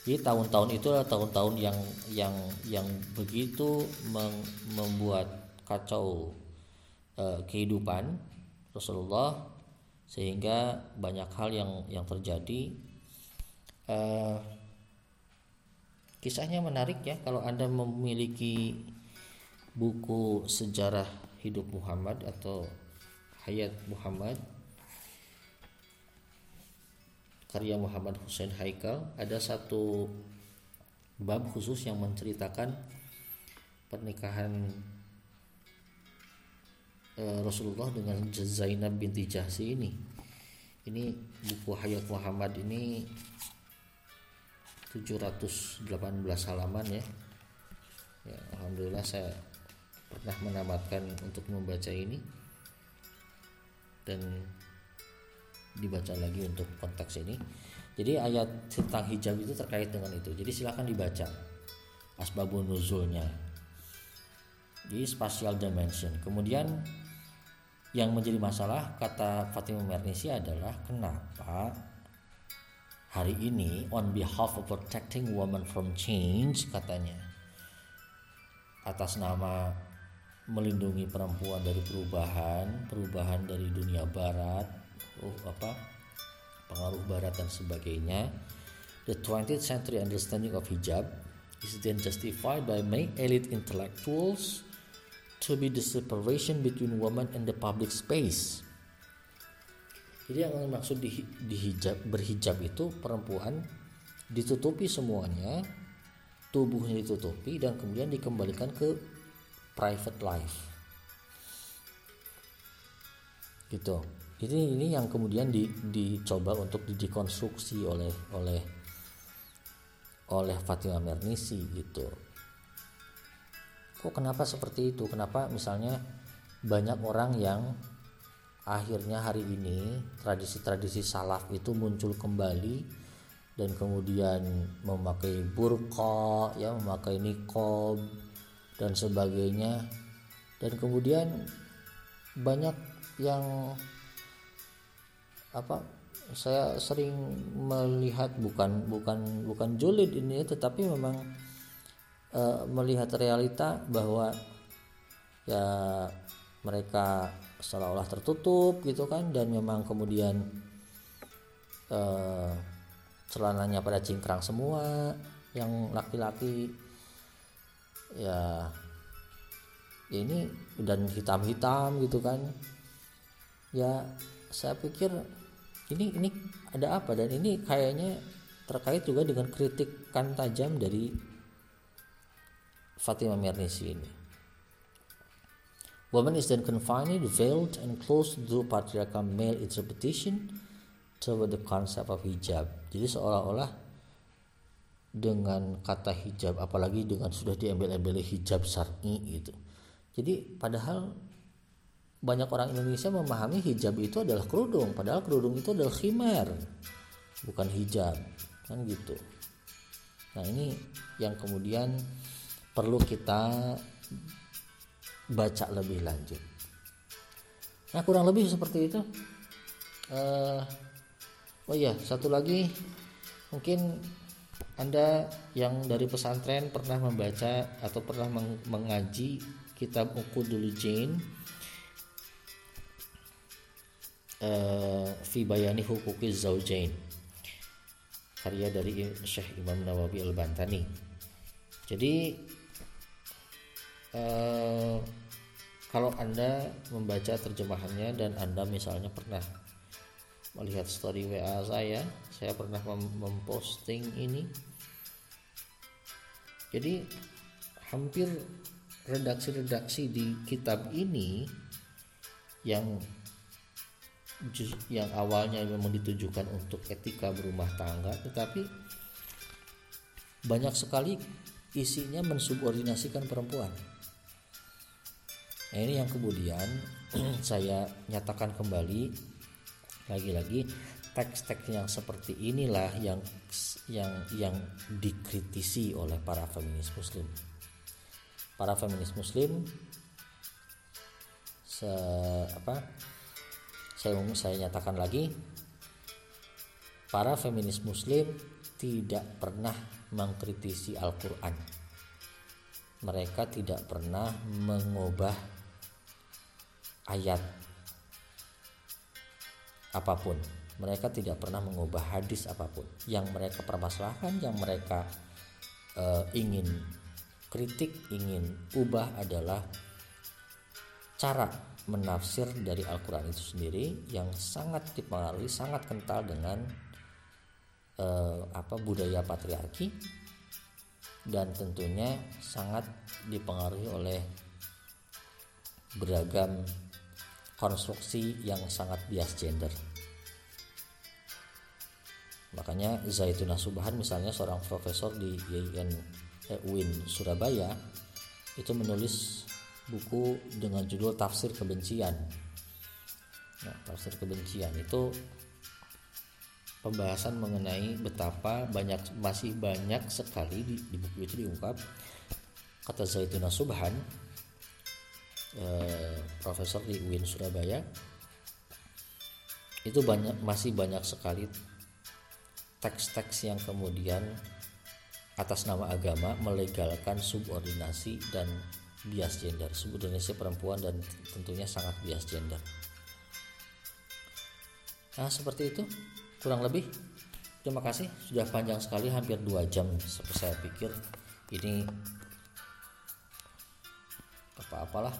[0.00, 1.78] Jadi tahun-tahun itu adalah tahun-tahun yang
[2.08, 3.84] yang yang begitu
[4.72, 5.28] membuat
[5.68, 6.32] kacau
[7.20, 8.16] uh, kehidupan
[8.72, 9.44] Rasulullah
[10.08, 12.72] sehingga banyak hal yang yang terjadi.
[13.90, 14.40] Uh,
[16.24, 18.76] kisahnya menarik ya kalau anda memiliki
[19.76, 21.08] buku sejarah
[21.40, 22.68] hidup Muhammad atau
[23.44, 24.36] hayat Muhammad
[27.50, 29.10] karya Muhammad Hussein Haikal.
[29.18, 30.06] Ada satu
[31.18, 32.72] bab khusus yang menceritakan
[33.90, 34.70] pernikahan
[37.20, 39.92] Eh, Rasulullah dengan Zainab binti Jahsi ini.
[40.88, 41.12] Ini
[41.44, 43.04] buku Hayat Muhammad ini
[44.88, 45.84] 718
[46.48, 47.04] halaman ya.
[48.24, 49.28] ya Alhamdulillah saya
[50.08, 52.16] pernah menamatkan untuk membaca ini.
[54.08, 54.40] Dan
[55.78, 57.36] dibaca lagi untuk konteks ini.
[57.94, 60.32] Jadi ayat tentang hijab itu terkait dengan itu.
[60.32, 61.26] Jadi silahkan dibaca.
[62.16, 63.26] Asbabun nuzulnya.
[64.88, 66.10] Di spatial dimension.
[66.24, 66.66] Kemudian
[67.90, 71.74] yang menjadi masalah kata Fatimah Mernisi adalah kenapa
[73.10, 77.18] hari ini on behalf of protecting women from change katanya
[78.86, 79.74] atas nama
[80.46, 84.79] melindungi perempuan dari perubahan perubahan dari dunia barat
[85.22, 85.70] uh, apa
[86.70, 88.30] pengaruh barat dan sebagainya
[89.08, 91.08] the 20th century understanding of hijab
[91.60, 94.64] is then justified by many elite intellectuals
[95.40, 98.60] to be the separation between woman and the public space.
[100.28, 103.66] Jadi yang maksud di, di hijab berhijab itu perempuan
[104.30, 105.64] ditutupi semuanya,
[106.54, 108.94] tubuhnya ditutupi dan kemudian dikembalikan ke
[109.74, 110.56] private life.
[113.74, 114.19] Gitu.
[114.40, 118.60] Ini ini yang kemudian di, dicoba untuk dikonstruksi oleh oleh
[120.32, 122.08] oleh Fatima Mernisi gitu.
[124.00, 125.04] Kok kenapa seperti itu?
[125.12, 126.00] Kenapa misalnya
[126.64, 127.60] banyak orang yang
[128.64, 132.84] akhirnya hari ini tradisi-tradisi salaf itu muncul kembali
[133.60, 134.40] dan kemudian
[134.88, 138.00] memakai burqa ya memakai nikob
[138.80, 139.84] dan sebagainya.
[140.56, 141.44] Dan kemudian
[142.40, 142.76] banyak
[143.20, 143.76] yang
[145.50, 145.82] apa
[146.30, 147.14] saya sering
[147.54, 151.18] melihat bukan bukan bukan julid ini tetapi memang
[152.34, 154.30] uh, melihat realita bahwa
[155.50, 155.66] ya
[156.62, 160.38] mereka seolah-olah tertutup gitu kan dan memang kemudian
[161.90, 162.52] uh,
[163.26, 165.14] celananya pada cingkrang semua
[165.50, 166.70] yang laki-laki
[168.14, 168.70] ya
[170.10, 172.42] ini dan hitam-hitam gitu kan.
[173.70, 174.02] Ya
[174.50, 175.14] saya pikir
[175.90, 176.28] ini ini
[176.74, 178.18] ada apa dan ini kayaknya
[178.66, 181.10] terkait juga dengan kritikan tajam dari
[183.00, 184.10] Fatima Mernisi ini.
[186.10, 190.50] Woman is then confined, veiled, and closed through patriarchal male interpretation
[191.22, 192.66] toward the concept of hijab.
[192.90, 193.70] Jadi seolah-olah
[195.10, 199.50] dengan kata hijab apalagi dengan sudah diambil-ambil hijab syar'i gitu
[200.14, 201.10] jadi padahal
[202.20, 206.48] banyak orang Indonesia memahami hijab itu adalah kerudung padahal kerudung itu adalah khimar
[207.44, 208.16] bukan hijab.
[208.68, 209.16] Kan gitu.
[210.36, 210.76] Nah ini
[211.18, 211.96] yang kemudian
[212.70, 213.74] perlu kita
[215.30, 216.38] baca lebih lanjut.
[217.90, 219.00] Nah kurang lebih seperti itu.
[220.10, 220.62] Uh,
[221.66, 222.70] oh iya satu lagi.
[223.50, 223.98] Mungkin
[224.78, 225.26] anda
[225.58, 228.30] yang dari pesantren pernah membaca atau pernah
[228.70, 229.42] mengaji
[229.74, 231.39] kitab Uqudul Jain
[235.20, 236.88] fi bayani hukuki zaujain
[238.40, 240.80] karya dari Syekh Imam Nawawi Al-Bantani.
[241.84, 242.32] Jadi
[244.16, 244.96] uh,
[245.92, 249.44] kalau Anda membaca terjemahannya dan Anda misalnya pernah
[250.56, 252.00] melihat story WA saya,
[252.32, 252.80] saya pernah
[253.20, 254.48] memposting ini
[256.70, 257.02] jadi
[257.90, 258.30] hampir
[259.10, 261.50] redaksi-redaksi di kitab ini
[262.62, 263.02] yang
[264.88, 268.64] yang awalnya memang ditujukan untuk etika berumah tangga tetapi
[270.48, 271.20] banyak sekali
[271.76, 273.70] isinya mensubordinasikan perempuan.
[275.70, 276.68] Nah, ini yang kemudian
[277.46, 279.12] saya nyatakan kembali
[280.10, 280.66] lagi-lagi
[281.14, 283.20] teks-teks yang seperti inilah yang
[283.90, 284.54] yang yang
[284.98, 287.26] dikritisi oleh para feminis muslim.
[288.58, 289.62] Para feminis muslim
[291.66, 291.90] se
[292.50, 292.82] apa
[294.00, 295.28] saya saya nyatakan lagi
[297.12, 298.24] para feminis muslim
[298.80, 299.76] tidak pernah
[300.16, 301.52] mengkritisi Al-Qur'an.
[303.04, 304.32] Mereka tidak pernah
[304.64, 305.36] mengubah
[307.12, 307.44] ayat
[309.90, 310.38] apa pun
[310.80, 315.02] mereka tidak pernah mengubah hadis apa pun yang mereka permasalahkan yang mereka
[315.98, 316.64] uh, ingin
[317.50, 319.66] kritik ingin ubah adalah
[321.18, 326.62] cara menafsir dari Al-Quran itu sendiri yang sangat dipengaruhi sangat kental dengan
[327.98, 329.90] uh, apa budaya patriarki
[331.26, 332.86] dan tentunya sangat
[333.28, 334.20] dipengaruhi oleh
[335.98, 336.62] beragam
[337.58, 339.72] konstruksi yang sangat bias gender.
[342.56, 345.90] Makanya Zaituna Subhan misalnya seorang profesor di YIN
[346.50, 347.70] eh, UIN Surabaya
[348.58, 349.46] itu menulis
[349.90, 352.14] buku dengan judul Tafsir Kebencian.
[353.66, 355.10] Nah, Tafsir Kebencian itu
[356.80, 361.76] pembahasan mengenai betapa banyak masih banyak sekali di, di buku itu diungkap.
[362.86, 363.92] Kata Zaituna Subhan
[365.58, 367.82] eh, profesor di UIN Surabaya
[369.84, 371.48] itu banyak masih banyak sekali
[372.80, 374.24] teks-teks yang kemudian
[375.40, 378.44] atas nama agama melegalkan subordinasi dan
[379.08, 379.70] bias gender.
[379.72, 380.96] Subordinasi perempuan dan
[381.32, 382.60] tentunya sangat bias gender.
[385.16, 385.82] Nah seperti itu.
[386.40, 386.84] Kurang lebih.
[387.60, 388.08] Terima kasih.
[388.24, 389.88] Sudah panjang sekali hampir dua jam
[390.32, 390.92] saya pikir.
[391.52, 391.84] Ini
[394.60, 395.12] apa-apalah.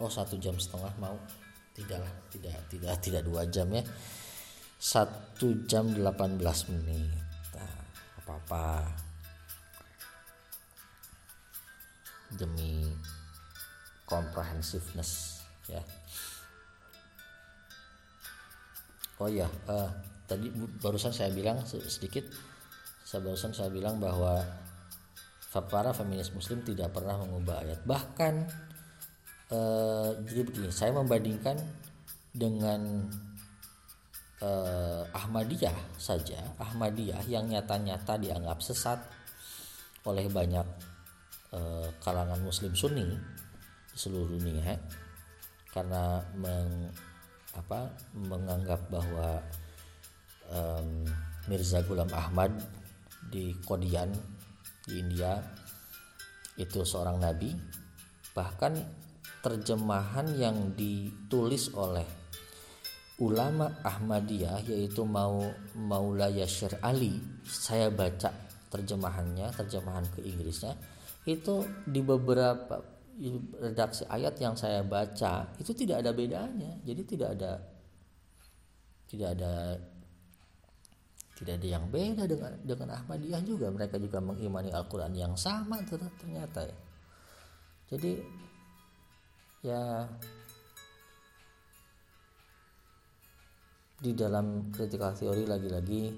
[0.00, 1.16] Oh satu jam setengah mau.
[1.76, 3.84] Tidaklah tidak tidak tidak dua jam ya.
[4.78, 6.38] Satu jam 18
[6.70, 7.10] menit.
[7.50, 7.74] Nah,
[8.22, 9.07] apa-apa
[12.34, 12.84] demi
[14.04, 15.80] comprehensiveness ya.
[19.18, 19.90] Oh ya uh,
[20.28, 22.24] tadi barusan saya bilang sedikit
[23.02, 24.44] saya barusan saya bilang bahwa
[25.58, 27.80] para feminis muslim tidak pernah mengubah ayat.
[27.82, 28.34] Bahkan
[29.50, 31.58] uh, jadi begini saya membandingkan
[32.38, 33.10] dengan
[34.38, 36.38] eh, Ahmadiyah saja.
[36.60, 39.02] Ahmadiyah yang nyata-nyata dianggap sesat
[40.06, 40.64] oleh banyak
[41.52, 43.04] eh, kalangan Muslim Sunni
[43.88, 44.78] di seluruh dunia
[45.74, 46.90] karena meng,
[47.54, 49.42] apa, menganggap bahwa
[50.48, 51.04] um,
[51.46, 52.54] Mirza Ghulam Ahmad
[53.28, 54.10] di Kodian
[54.88, 55.36] di India
[56.56, 57.52] itu seorang nabi.
[58.32, 58.72] Bahkan
[59.44, 62.06] terjemahan yang ditulis oleh
[63.18, 65.42] ulama Ahmadiyah yaitu mau
[65.74, 68.30] Maula Yashir Ali saya baca
[68.70, 70.78] terjemahannya terjemahan ke Inggrisnya
[71.28, 72.80] itu di beberapa
[73.60, 76.72] redaksi ayat yang saya baca itu tidak ada bedanya.
[76.86, 77.52] Jadi tidak ada
[79.08, 79.52] tidak ada
[81.36, 83.68] tidak ada yang beda dengan dengan Ahmadiyah juga.
[83.68, 86.76] Mereka juga mengimani Al-Quran yang sama ternyata ya.
[87.88, 88.12] Jadi
[89.66, 90.06] ya
[93.98, 96.14] di dalam critical theory lagi-lagi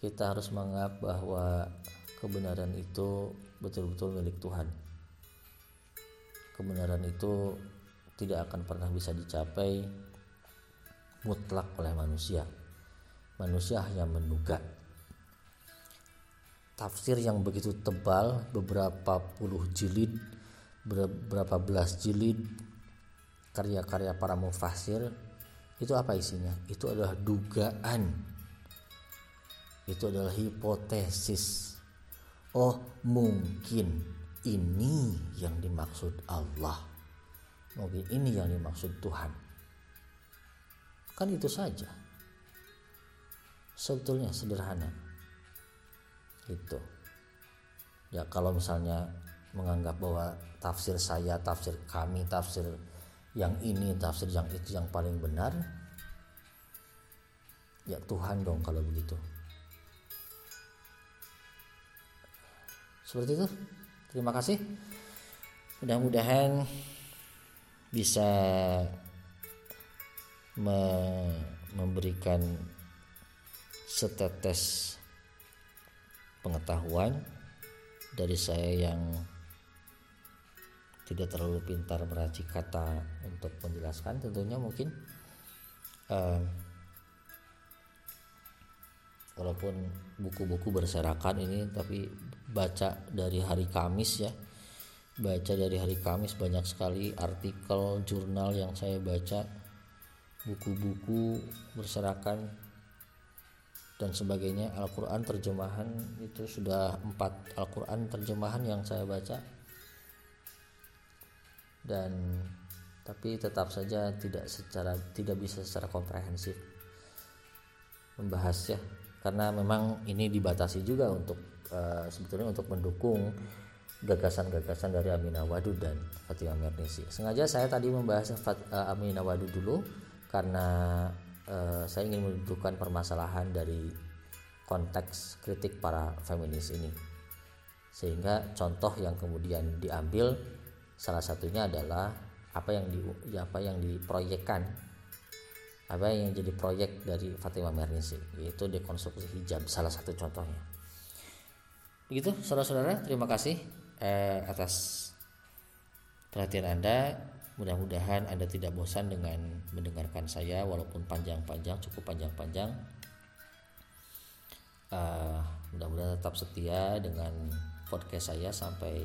[0.00, 1.68] kita harus menganggap bahwa
[2.20, 3.32] kebenaran itu
[3.64, 4.68] betul-betul milik Tuhan.
[6.54, 7.56] Kebenaran itu
[8.20, 9.82] tidak akan pernah bisa dicapai
[11.24, 12.44] mutlak oleh manusia.
[13.40, 14.60] Manusia hanya menduga.
[16.78, 20.14] Tafsir yang begitu tebal, beberapa puluh jilid,
[20.86, 22.38] beberapa belas jilid,
[23.50, 25.10] karya-karya para mufasir,
[25.82, 26.54] itu apa isinya?
[26.70, 28.14] Itu adalah dugaan.
[29.90, 31.73] Itu adalah hipotesis.
[32.54, 33.98] Oh, mungkin
[34.46, 36.78] ini yang dimaksud Allah.
[37.74, 39.26] Mungkin ini yang dimaksud Tuhan.
[41.18, 41.90] Kan itu saja.
[43.74, 44.86] Sebetulnya sederhana.
[46.46, 46.78] Itu.
[48.14, 49.10] Ya kalau misalnya
[49.50, 52.62] menganggap bahwa tafsir saya, tafsir kami, tafsir
[53.34, 55.50] yang ini, tafsir yang itu yang paling benar,
[57.82, 59.18] ya Tuhan dong kalau begitu.
[63.14, 63.46] Seperti itu.
[64.10, 64.58] Terima kasih.
[65.78, 66.66] Mudah-mudahan
[67.94, 68.26] bisa
[70.58, 70.82] me
[71.78, 72.42] memberikan
[73.86, 74.94] setetes
[76.42, 77.22] pengetahuan
[78.18, 79.14] dari saya yang
[81.06, 84.90] tidak terlalu pintar meracik kata untuk menjelaskan tentunya mungkin
[86.10, 86.42] uh,
[89.38, 89.74] walaupun
[90.18, 92.06] buku-buku berserakan ini tapi
[92.54, 94.30] baca dari hari Kamis ya.
[95.14, 99.42] Baca dari hari Kamis banyak sekali artikel jurnal yang saya baca
[100.46, 101.42] buku-buku
[101.74, 102.46] berserakan
[103.98, 104.70] dan sebagainya.
[104.78, 105.88] Al-Quran terjemahan
[106.22, 109.38] itu sudah empat Al-Quran terjemahan yang saya baca.
[111.84, 112.40] Dan
[113.04, 116.56] tapi tetap saja tidak secara tidak bisa secara komprehensif
[118.16, 118.78] membahas ya.
[119.20, 123.34] Karena memang ini dibatasi juga untuk uh, sebetulnya untuk mendukung
[124.04, 125.98] gagasan-gagasan dari Aminah Wadud dan
[126.30, 127.02] Fatimah Mernisi.
[127.10, 129.82] Sengaja saya tadi membahas Fat, uh, Aminah Wadud dulu
[130.30, 131.08] karena
[131.50, 133.90] uh, saya ingin menunjukkan permasalahan dari
[134.70, 136.90] konteks kritik para feminis ini.
[137.94, 140.34] Sehingga contoh yang kemudian diambil
[140.94, 142.10] salah satunya adalah
[142.54, 143.02] apa yang di
[143.34, 144.62] apa yang diproyekkan
[145.90, 150.73] apa yang jadi proyek dari Fatimah Mernisi yaitu dekonstruksi hijab salah satu contohnya
[152.14, 153.58] begitu saudara-saudara terima kasih
[153.98, 155.02] eh, atas
[156.30, 157.14] perhatian Anda.
[157.58, 162.70] Mudah-mudahan Anda tidak bosan dengan mendengarkan saya walaupun panjang-panjang, cukup panjang-panjang.
[164.94, 165.42] Uh,
[165.74, 167.50] mudah-mudahan tetap setia dengan
[167.90, 169.02] podcast saya sampai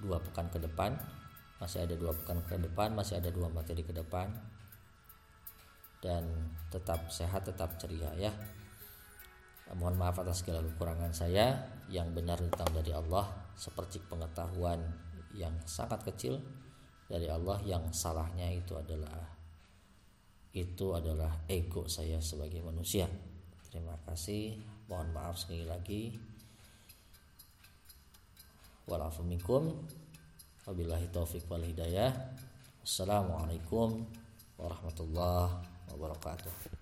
[0.00, 1.00] dua pekan ke depan.
[1.60, 4.32] Masih ada dua pekan ke depan, masih ada dua materi ke depan.
[6.04, 6.28] Dan
[6.68, 8.32] tetap sehat, tetap ceria ya.
[9.76, 11.76] Mohon maaf atas segala kekurangan saya.
[11.88, 13.24] Yang benar datang dari Allah
[13.56, 14.80] seperti pengetahuan
[15.32, 16.36] yang sangat kecil
[17.08, 19.24] dari Allah yang salahnya itu adalah
[20.52, 23.08] itu adalah ego saya sebagai manusia.
[23.68, 24.60] Terima kasih.
[24.88, 26.16] Mohon maaf sekali lagi.
[30.68, 32.12] Wabillahi taufik wal hidayah.
[32.84, 34.04] Assalamualaikum
[34.56, 35.60] warahmatullahi
[35.92, 36.77] wabarakatuh.